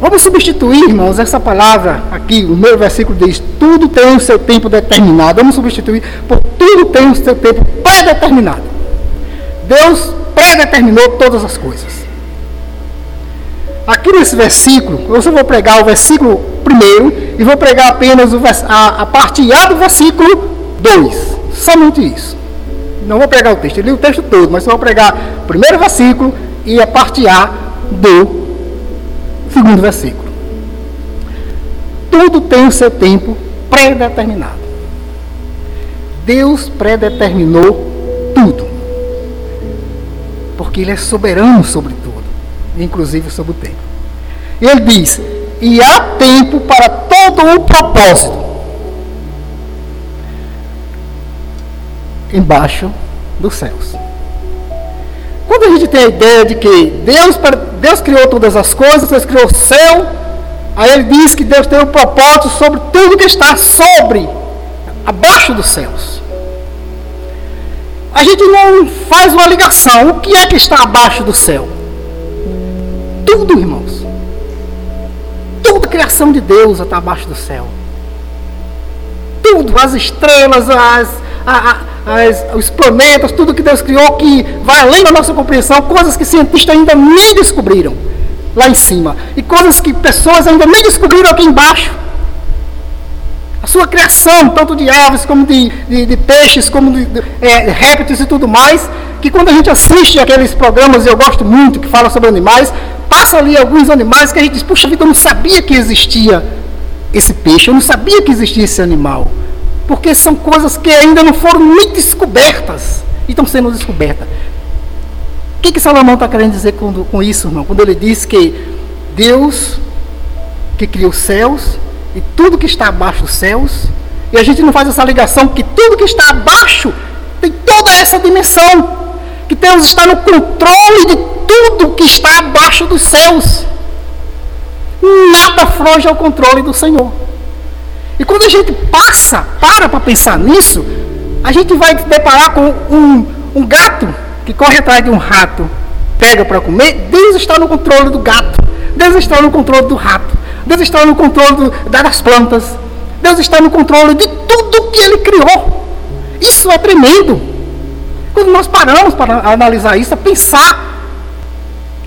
Vamos 0.00 0.22
substituir, 0.22 0.88
irmãos, 0.88 1.18
essa 1.18 1.38
palavra 1.38 2.02
aqui, 2.10 2.44
o 2.44 2.56
meu 2.56 2.78
versículo 2.78 3.18
diz: 3.18 3.40
tudo 3.60 3.86
tem 3.88 4.16
o 4.16 4.20
seu 4.20 4.38
tempo 4.38 4.68
determinado. 4.68 5.40
Vamos 5.40 5.54
substituir 5.54 6.02
por 6.26 6.38
tudo 6.58 6.86
tem 6.86 7.10
o 7.10 7.14
seu 7.14 7.34
tempo 7.34 7.64
pré-determinado. 7.82 8.62
Deus 9.68 10.12
pré-determinou 10.34 11.10
todas 11.18 11.44
as 11.44 11.58
coisas. 11.58 12.11
Aqui 13.86 14.12
nesse 14.12 14.36
versículo, 14.36 15.14
eu 15.14 15.20
só 15.20 15.30
vou 15.30 15.44
pregar 15.44 15.82
o 15.82 15.84
versículo 15.84 16.38
primeiro 16.62 17.12
e 17.38 17.42
vou 17.42 17.56
pregar 17.56 17.88
apenas 17.88 18.32
a, 18.68 19.02
a 19.02 19.06
parte 19.06 19.52
A 19.52 19.68
do 19.68 19.76
versículo 19.76 20.50
2. 20.80 21.36
Somente 21.52 22.14
isso. 22.14 22.36
Não 23.06 23.18
vou 23.18 23.28
pregar 23.28 23.52
o 23.52 23.56
texto, 23.56 23.78
eu 23.78 23.84
li 23.84 23.92
o 23.92 23.96
texto 23.96 24.22
todo, 24.22 24.50
mas 24.50 24.62
só 24.62 24.70
vou 24.70 24.78
pregar 24.78 25.16
o 25.42 25.46
primeiro 25.46 25.78
versículo 25.78 26.32
e 26.64 26.80
a 26.80 26.86
parte 26.86 27.26
A 27.26 27.50
do 27.90 28.42
segundo 29.52 29.82
versículo. 29.82 30.30
Tudo 32.10 32.40
tem 32.42 32.66
o 32.66 32.72
seu 32.72 32.90
tempo 32.90 33.36
predeterminado. 33.68 34.62
Deus 36.24 36.68
predeterminou 36.68 38.32
tudo. 38.34 38.66
Porque 40.56 40.82
Ele 40.82 40.92
é 40.92 40.96
soberano 40.96 41.64
sobre 41.64 41.94
tudo, 41.94 42.01
inclusive 42.76 43.30
sobre 43.30 43.52
o 43.52 43.54
tempo. 43.54 43.76
Ele 44.60 44.80
diz: 44.80 45.20
e 45.60 45.80
há 45.80 46.00
tempo 46.18 46.60
para 46.60 46.88
todo 46.88 47.54
o 47.54 47.60
propósito 47.60 48.42
embaixo 52.32 52.90
dos 53.38 53.54
céus. 53.54 53.94
Quando 55.46 55.64
a 55.64 55.68
gente 55.68 55.86
tem 55.86 56.04
a 56.04 56.08
ideia 56.08 56.44
de 56.44 56.54
que 56.54 56.86
Deus, 57.04 57.38
Deus 57.80 58.00
criou 58.00 58.26
todas 58.28 58.56
as 58.56 58.72
coisas, 58.72 59.08
Deus 59.08 59.24
criou 59.24 59.46
o 59.46 59.54
céu, 59.54 60.06
aí 60.74 60.92
ele 60.92 61.04
diz 61.04 61.34
que 61.34 61.44
Deus 61.44 61.66
tem 61.66 61.78
um 61.78 61.86
propósito 61.86 62.48
sobre 62.48 62.80
tudo 62.92 63.18
que 63.18 63.26
está 63.26 63.56
sobre, 63.56 64.26
abaixo 65.04 65.52
dos 65.52 65.66
céus. 65.66 66.22
A 68.14 68.24
gente 68.24 68.42
não 68.44 68.86
faz 68.86 69.32
uma 69.32 69.46
ligação. 69.46 70.10
O 70.10 70.20
que 70.20 70.36
é 70.36 70.46
que 70.46 70.56
está 70.56 70.82
abaixo 70.82 71.24
do 71.24 71.32
céu? 71.32 71.68
Tudo, 73.26 73.58
irmãos. 73.58 74.04
Toda 75.62 75.86
a 75.86 75.90
criação 75.90 76.32
de 76.32 76.40
Deus 76.40 76.80
está 76.80 76.98
abaixo 76.98 77.26
do 77.28 77.34
céu. 77.34 77.66
Tudo, 79.42 79.78
as 79.78 79.94
estrelas, 79.94 80.68
as, 80.68 81.08
a, 81.46 81.76
as, 82.06 82.54
os 82.54 82.70
planetas, 82.70 83.32
tudo 83.32 83.54
que 83.54 83.62
Deus 83.62 83.82
criou 83.82 84.16
que 84.16 84.42
vai 84.64 84.80
além 84.80 85.02
da 85.04 85.10
nossa 85.12 85.32
compreensão, 85.32 85.82
coisas 85.82 86.16
que 86.16 86.24
cientistas 86.24 86.74
ainda 86.74 86.94
nem 86.94 87.34
descobriram 87.34 87.94
lá 88.54 88.68
em 88.68 88.74
cima, 88.74 89.16
e 89.36 89.42
coisas 89.42 89.80
que 89.80 89.92
pessoas 89.94 90.46
ainda 90.46 90.66
nem 90.66 90.82
descobriram 90.82 91.30
aqui 91.30 91.42
embaixo. 91.42 91.90
A 93.62 93.66
sua 93.66 93.86
criação, 93.86 94.50
tanto 94.50 94.74
de 94.74 94.90
aves, 94.90 95.24
como 95.24 95.46
de, 95.46 95.70
de, 95.88 96.04
de 96.04 96.16
peixes, 96.16 96.68
como 96.68 96.92
de, 96.92 97.04
de 97.04 97.22
é, 97.40 97.70
répteis 97.70 98.20
e 98.20 98.26
tudo 98.26 98.48
mais, 98.48 98.90
que 99.20 99.30
quando 99.30 99.48
a 99.48 99.52
gente 99.52 99.70
assiste 99.70 100.18
aqueles 100.18 100.52
programas, 100.52 101.06
eu 101.06 101.16
gosto 101.16 101.44
muito, 101.44 101.78
que 101.78 101.88
falam 101.88 102.10
sobre 102.10 102.28
animais, 102.28 102.72
passa 103.12 103.36
ali 103.36 103.58
alguns 103.58 103.90
animais 103.90 104.32
que 104.32 104.38
a 104.38 104.42
gente 104.42 104.54
diz, 104.54 104.62
puxa 104.62 104.88
vida, 104.88 105.02
eu 105.02 105.06
não 105.06 105.14
sabia 105.14 105.60
que 105.60 105.74
existia 105.74 106.42
esse 107.12 107.34
peixe, 107.34 107.68
eu 107.68 107.74
não 107.74 107.80
sabia 107.82 108.22
que 108.22 108.32
existia 108.32 108.64
esse 108.64 108.80
animal. 108.80 109.30
Porque 109.86 110.14
são 110.14 110.34
coisas 110.34 110.78
que 110.78 110.88
ainda 110.88 111.22
não 111.22 111.34
foram 111.34 111.60
muito 111.60 111.92
descobertas 111.92 113.04
e 113.28 113.32
estão 113.32 113.44
sendo 113.44 113.70
descobertas. 113.70 114.26
O 115.58 115.60
que, 115.60 115.72
que 115.72 115.78
Salomão 115.78 116.14
está 116.14 116.26
querendo 116.26 116.52
dizer 116.52 116.72
com, 116.72 117.04
com 117.04 117.22
isso, 117.22 117.48
irmão? 117.48 117.64
Quando 117.64 117.80
ele 117.80 117.94
diz 117.94 118.24
que 118.24 118.54
Deus 119.14 119.78
que 120.78 120.86
criou 120.86 121.10
os 121.10 121.18
céus 121.18 121.78
e 122.16 122.22
tudo 122.34 122.56
que 122.56 122.64
está 122.64 122.86
abaixo 122.86 123.24
dos 123.24 123.34
céus, 123.34 123.88
e 124.32 124.38
a 124.38 124.42
gente 124.42 124.62
não 124.62 124.72
faz 124.72 124.88
essa 124.88 125.04
ligação 125.04 125.48
que 125.48 125.62
tudo 125.62 125.98
que 125.98 126.04
está 126.04 126.30
abaixo 126.30 126.90
tem 127.42 127.52
toda 127.52 127.92
essa 127.92 128.18
dimensão, 128.18 129.12
que 129.46 129.54
Deus 129.54 129.84
está 129.84 130.06
no 130.06 130.16
controle 130.16 131.06
de 131.08 131.31
tudo 131.46 131.94
que 131.94 132.04
está 132.04 132.38
abaixo 132.38 132.86
dos 132.86 133.02
céus. 133.02 133.66
Nada 135.32 135.66
foge 135.66 136.06
ao 136.06 136.14
controle 136.14 136.62
do 136.62 136.72
Senhor. 136.72 137.12
E 138.18 138.24
quando 138.24 138.44
a 138.44 138.48
gente 138.48 138.72
passa, 138.72 139.44
para 139.60 139.88
para 139.88 140.00
pensar 140.00 140.38
nisso, 140.38 140.84
a 141.42 141.50
gente 141.50 141.74
vai 141.74 141.98
se 141.98 142.04
deparar 142.04 142.52
com 142.52 142.66
um, 142.90 143.26
um 143.54 143.66
gato 143.66 144.08
que 144.44 144.52
corre 144.52 144.78
atrás 144.78 145.02
de 145.02 145.10
um 145.10 145.16
rato, 145.16 145.68
pega 146.18 146.44
para 146.44 146.60
comer, 146.60 147.08
Deus 147.10 147.36
está 147.36 147.58
no 147.58 147.66
controle 147.66 148.10
do 148.10 148.20
gato, 148.20 148.60
Deus 148.96 149.16
está 149.16 149.42
no 149.42 149.50
controle 149.50 149.86
do 149.86 149.96
rato, 149.96 150.36
Deus 150.66 150.80
está 150.80 151.04
no 151.04 151.14
controle 151.14 151.56
do, 151.56 151.70
das 151.90 152.20
plantas, 152.20 152.64
Deus 153.20 153.38
está 153.38 153.60
no 153.60 153.70
controle 153.70 154.14
de 154.14 154.28
tudo 154.28 154.90
que 154.90 155.00
Ele 155.00 155.18
criou. 155.18 155.86
Isso 156.40 156.70
é 156.70 156.78
tremendo. 156.78 157.40
Quando 158.34 158.50
nós 158.50 158.66
paramos 158.66 159.14
para 159.14 159.48
analisar 159.52 159.96
isso, 159.96 160.14
a 160.14 160.16
pensar, 160.16 160.91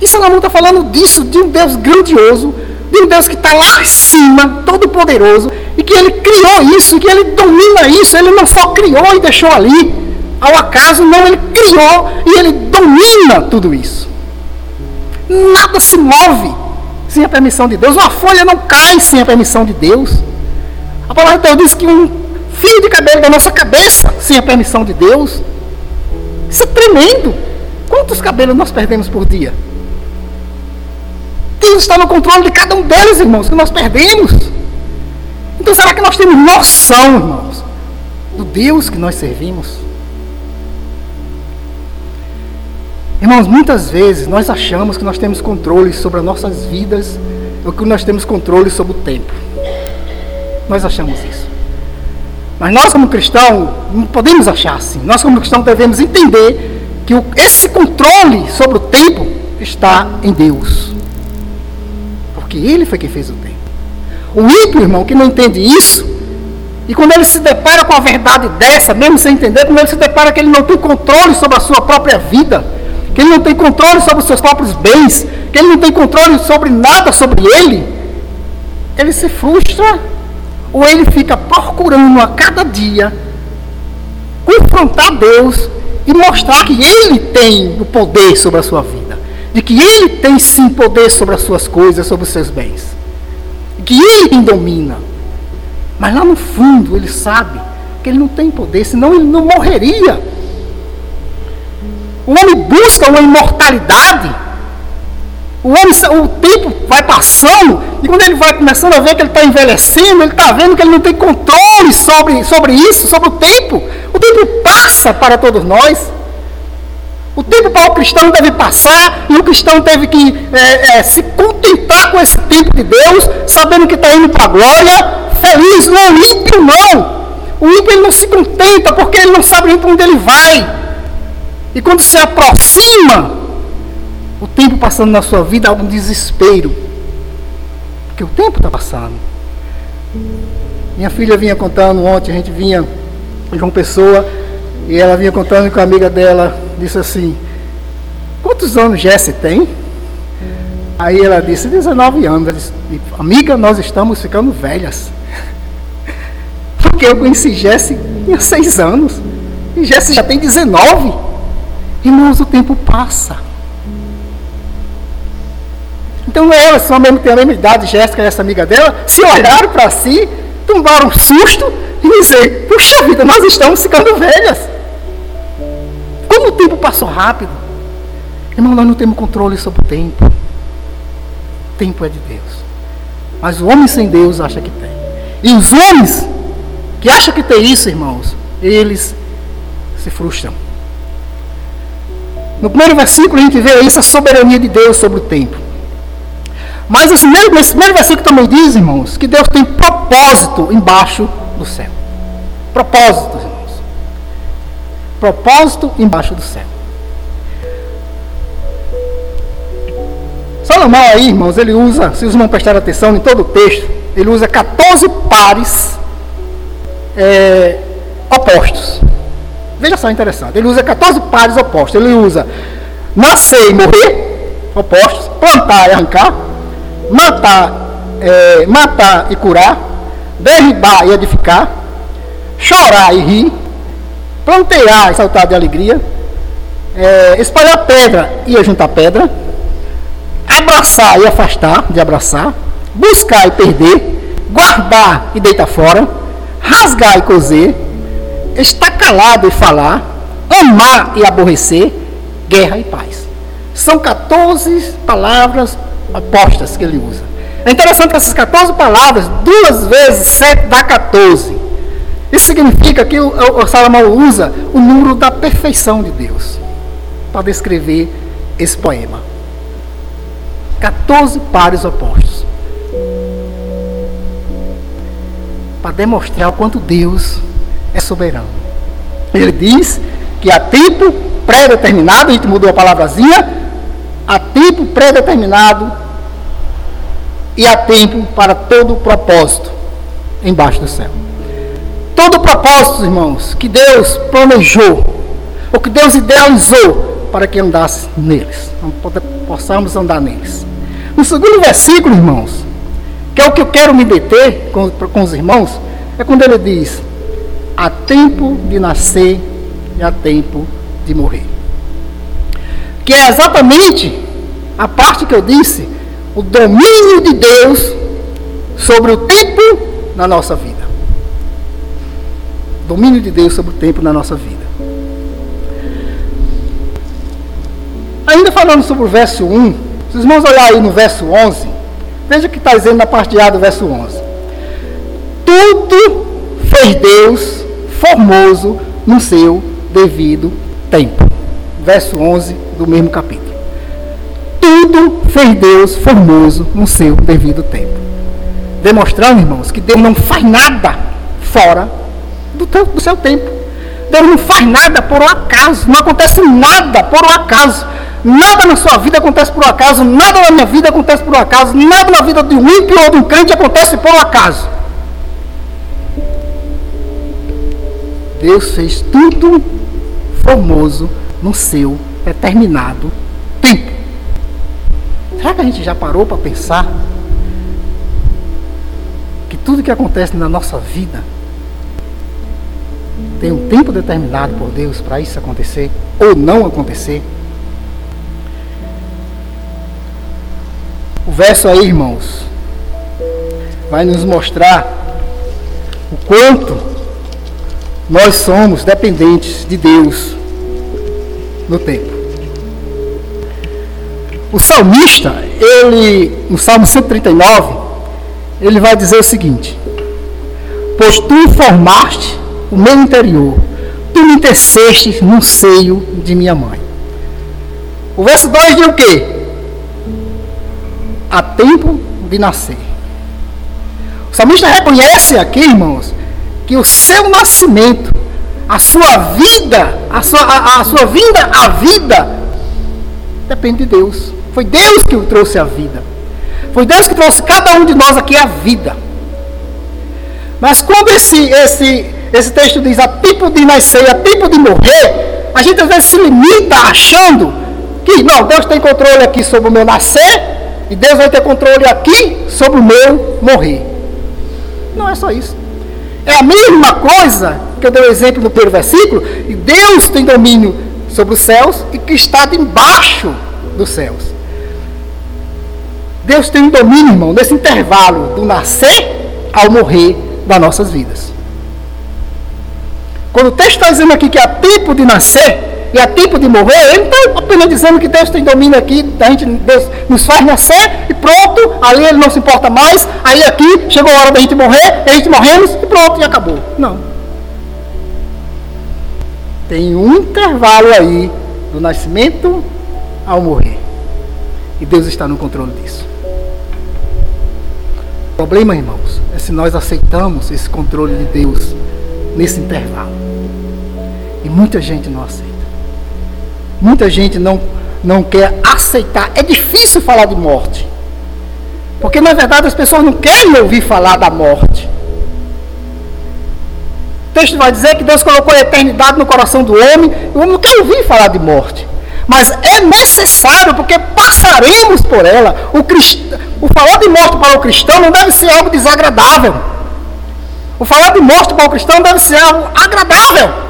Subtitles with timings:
[0.02, 2.54] e Salomão está falando disso, de um Deus grandioso,
[2.92, 7.10] de um Deus que está lá acima, todo poderoso, e que Ele criou isso, que
[7.10, 10.06] Ele domina isso, Ele não só criou e deixou ali,
[10.40, 14.08] ao acaso, não, ele criou e ele domina tudo isso.
[15.30, 16.54] Nada se move
[17.08, 17.96] sem a permissão de Deus.
[17.96, 20.12] Uma folha não cai sem a permissão de Deus.
[21.08, 22.10] A palavra de Deus diz que um
[22.54, 25.42] fio de cabelo da nossa cabeça sem a permissão de Deus.
[26.50, 27.34] Isso é tremendo.
[27.88, 29.54] Quantos cabelos nós perdemos por dia?
[31.66, 34.32] Deus está no controle de cada um deles, irmãos, que nós perdemos.
[35.60, 37.64] Então será que nós temos noção, irmãos,
[38.38, 39.80] do Deus que nós servimos?
[43.20, 47.18] Irmãos, muitas vezes nós achamos que nós temos controle sobre as nossas vidas,
[47.66, 49.34] ou que nós temos controle sobre o tempo.
[50.70, 51.48] Nós achamos isso.
[52.60, 55.00] Mas nós, como cristãos, não podemos achar assim.
[55.04, 59.26] Nós, como cristãos, devemos entender que esse controle sobre o tempo
[59.60, 60.94] está em Deus.
[62.56, 63.56] Porque Ele foi quem fez o tempo.
[64.34, 66.06] O ímpio, irmão, que não entende isso,
[66.88, 69.96] e quando ele se depara com a verdade dessa, mesmo sem entender, quando ele se
[69.96, 72.66] depara que ele não tem controle sobre a sua própria vida,
[73.14, 76.38] que ele não tem controle sobre os seus próprios bens, que ele não tem controle
[76.40, 77.88] sobre nada sobre ele,
[78.98, 80.00] ele se frustra
[80.72, 83.12] ou ele fica procurando a cada dia
[84.46, 85.70] confrontar Deus
[86.06, 89.18] e mostrar que ele tem o poder sobre a sua vida,
[89.56, 92.96] de que ele tem sim poder sobre as suas coisas, sobre os seus bens,
[93.84, 94.98] que ele domina.
[95.98, 97.60] Mas lá no fundo ele sabe
[98.04, 100.22] que ele não tem poder, senão ele não morreria
[102.26, 104.34] o homem busca uma imortalidade.
[105.64, 109.30] O homem, o tempo vai passando, e quando ele vai começando a ver que ele
[109.30, 113.32] está envelhecendo, ele está vendo que ele não tem controle sobre, sobre isso, sobre o
[113.34, 113.82] tempo.
[114.14, 116.12] O tempo passa para todos nós.
[117.36, 121.22] O tempo para o cristão deve passar, e o cristão teve que é, é, se
[121.22, 125.86] contentar com esse tempo de Deus, sabendo que está indo para a glória, feliz.
[125.88, 127.26] Não, o ímpio não.
[127.60, 130.66] O ímpio ele não se contenta, porque ele não sabe para onde ele vai.
[131.74, 133.32] E quando se aproxima,
[134.40, 136.74] o tempo passando na sua vida há um desespero.
[138.08, 139.14] Porque o tempo está passando.
[140.96, 142.86] Minha filha vinha contando ontem, a gente vinha
[143.52, 144.26] de uma pessoa,
[144.88, 147.36] e ela vinha contando com a amiga dela, disse assim,
[148.42, 149.68] quantos anos Jesse tem?
[150.98, 152.54] Aí ela disse, 19 anos.
[152.54, 152.74] Disse,
[153.18, 155.10] amiga, nós estamos ficando velhas.
[156.80, 159.14] Porque eu conheci Jesse tinha 6 anos.
[159.76, 161.14] E Jesse já tem 19.
[162.04, 163.38] Irmãos, o tempo passa.
[166.28, 169.90] Então elas são mesmo a mesma idade, Jéssica e essa amiga dela, se olharam para
[169.90, 170.28] si,
[170.68, 171.72] tomaram um susto
[172.04, 174.75] e dizer, puxa vida, nós estamos ficando velhas.
[176.36, 177.52] Como o tempo passou rápido.
[178.58, 180.26] Irmão, nós não temos controle sobre o tempo.
[180.26, 182.66] O tempo é de Deus.
[183.42, 184.92] Mas o homem sem Deus acha que tem.
[185.42, 186.28] E os homens
[187.00, 189.16] que acham que tem isso, irmãos, eles
[189.98, 190.54] se frustram.
[192.62, 195.56] No primeiro versículo a gente vê isso, a soberania de Deus sobre o tempo.
[196.90, 201.66] Mas esse mesmo, esse primeiro versículo também diz, irmãos, que Deus tem propósito embaixo do
[201.66, 201.90] céu.
[202.74, 203.55] Propósito, irmãos.
[205.20, 206.64] Propósito embaixo do céu.
[210.64, 214.30] Salomão aí, irmãos, ele usa, se os irmãos prestarem atenção em todo o texto, ele
[214.30, 215.98] usa 14 pares
[217.16, 217.80] é,
[218.30, 219.02] opostos.
[219.80, 220.58] Veja só interessante.
[220.58, 222.02] Ele usa 14 pares opostos.
[222.02, 222.48] Ele usa
[223.16, 226.34] nascer e morrer, opostos, plantar e arrancar,
[227.12, 227.72] matar,
[228.22, 229.78] é, matar e curar,
[230.40, 231.70] derribar e edificar,
[232.58, 233.54] chorar e rir,
[234.46, 236.00] plantear e saltar de alegria,
[236.96, 239.30] é, espalhar pedra e juntar pedra,
[240.48, 242.54] abraçar e afastar de abraçar,
[242.94, 246.08] buscar e perder, guardar e deitar fora,
[246.62, 247.76] rasgar e coser,
[248.56, 250.02] estar calado e falar,
[250.50, 251.92] amar e aborrecer,
[252.48, 253.26] guerra e paz.
[253.74, 255.78] São 14 palavras
[256.14, 257.24] opostas que ele usa.
[257.66, 261.58] É interessante que essas 14 palavras, duas vezes 7 dá 14.
[262.32, 266.60] Isso significa que o, o Salomão usa o número da perfeição de Deus
[267.32, 268.12] para descrever
[268.58, 269.20] esse poema.
[270.80, 272.46] 14 pares opostos.
[275.82, 277.40] Para demonstrar o quanto Deus
[277.94, 278.48] é soberano.
[279.34, 280.00] Ele diz
[280.42, 281.12] que há tempo
[281.46, 283.48] pré-determinado, a gente mudou a palavrazinha,
[284.28, 285.92] há tempo pré-determinado
[287.56, 289.72] e há tempo para todo o propósito
[290.44, 291.10] embaixo do céu.
[292.16, 295.04] Todo o propósito, irmãos, que Deus planejou,
[295.72, 298.72] ou que Deus idealizou para que andasse neles,
[299.48, 300.66] possamos andar neles.
[301.18, 302.64] No segundo versículo, irmãos,
[303.36, 305.80] que é o que eu quero me deter com, com os irmãos,
[306.18, 307.02] é quando ele diz:
[307.76, 309.40] há tempo de nascer
[310.00, 310.66] e há tempo
[311.06, 311.44] de morrer.
[313.04, 314.18] Que é exatamente
[314.78, 315.88] a parte que eu disse
[316.36, 317.94] o domínio de Deus
[318.78, 319.62] sobre o tempo
[320.16, 320.85] na nossa vida.
[322.88, 324.66] Domínio de Deus sobre o tempo na nossa vida.
[328.28, 329.74] Ainda falando sobre o verso 1,
[330.12, 331.68] se os irmãos olharem aí no verso 11,
[332.28, 334.18] veja o que está dizendo na parte A do verso 11.
[335.46, 336.26] Tudo
[336.70, 337.66] fez Deus
[338.00, 339.64] formoso no seu
[339.94, 340.52] devido
[340.90, 341.26] tempo.
[341.84, 343.46] Verso 11 do mesmo capítulo
[344.96, 347.94] tudo fez Deus formoso no seu devido tempo.
[348.82, 350.96] Demonstrando, irmãos, que Deus não faz nada
[351.42, 351.88] fora
[352.56, 353.50] do, do seu tempo.
[354.12, 355.90] Deus não faz nada por um acaso.
[355.90, 357.86] Não acontece nada por um acaso.
[358.24, 360.04] Nada na sua vida acontece por um acaso.
[360.04, 361.76] Nada na minha vida acontece por um acaso.
[361.76, 364.68] Nada na vida de um ímpio ou de um crente acontece por um acaso.
[368.42, 369.64] Deus fez tudo
[370.44, 371.10] formoso
[371.42, 373.12] no seu determinado
[373.62, 373.92] tempo.
[375.38, 376.88] Será que a gente já parou para pensar
[379.50, 381.24] que tudo que acontece na nossa vida
[383.46, 387.22] tem um tempo determinado por Deus para isso acontecer ou não acontecer?
[391.28, 392.42] O verso aí, irmãos,
[393.92, 395.22] vai nos mostrar
[396.12, 396.76] o quanto
[398.10, 400.36] nós somos dependentes de Deus
[401.70, 402.16] no tempo.
[404.52, 407.76] O salmista, ele, no Salmo 139,
[408.60, 409.78] ele vai dizer o seguinte:
[410.98, 413.58] Pois tu formaste o meu interior,
[414.14, 416.80] tu me teceste no seio de minha mãe.
[418.18, 419.26] O verso 2 diz o quê?
[421.30, 422.00] Há tempo
[422.30, 422.78] de nascer.
[424.32, 426.14] O salmista reconhece aqui, irmãos,
[426.66, 428.12] que o seu nascimento,
[428.68, 432.28] a sua vida, a sua, a, a sua vinda à vida,
[433.48, 434.34] depende de Deus.
[434.54, 436.02] Foi Deus que o trouxe à vida.
[436.74, 438.96] Foi Deus que trouxe cada um de nós aqui à vida.
[440.60, 445.52] Mas quando esse, esse, esse texto diz a tempo de nascer, a tempo de morrer,
[445.54, 447.54] a gente às vezes se limita achando
[448.04, 450.56] que não, Deus tem controle aqui sobre o meu nascer
[450.90, 453.82] e Deus vai ter controle aqui sobre o meu morrer.
[454.96, 455.56] Não é só isso.
[456.26, 460.26] É a mesma coisa que eu dei o exemplo no primeiro versículo, e Deus tem
[460.26, 460.76] domínio
[461.10, 463.34] sobre os céus e que está debaixo
[463.78, 464.34] dos céus.
[466.24, 470.16] Deus tem um domínio, irmão, nesse intervalo do nascer ao morrer
[470.48, 471.35] das nossas vidas.
[473.36, 476.48] Quando o texto está dizendo aqui que há tempo de nascer e há tempo de
[476.48, 480.46] morrer, ele está apenas dizendo que Deus tem domínio aqui, a gente, Deus nos faz
[480.46, 484.40] nascer e pronto, ali ele não se importa mais, aí aqui chegou a hora da
[484.40, 486.60] gente morrer, a gente morremos e pronto, e acabou.
[486.78, 486.98] Não.
[489.68, 491.30] Tem um intervalo aí
[491.74, 492.64] do nascimento
[493.28, 493.78] ao morrer.
[494.80, 496.08] E Deus está no controle disso.
[498.32, 501.76] O problema, irmãos, é se nós aceitamos esse controle de Deus
[502.38, 503.25] nesse intervalo.
[504.46, 505.66] E muita gente não aceita.
[506.80, 507.60] Muita gente não,
[508.04, 509.32] não quer aceitar.
[509.34, 510.88] É difícil falar de morte.
[512.00, 514.88] Porque na verdade as pessoas não querem ouvir falar da morte.
[517.32, 520.14] O texto vai dizer que Deus colocou a eternidade no coração do homem.
[520.36, 521.88] O homem não quer ouvir falar de morte.
[522.28, 525.72] Mas é necessário, porque passaremos por ela.
[525.74, 526.20] O, crist...
[526.62, 529.56] o falar de morte para o cristão não deve ser algo desagradável.
[530.78, 533.65] O falar de morte para o cristão deve ser algo agradável.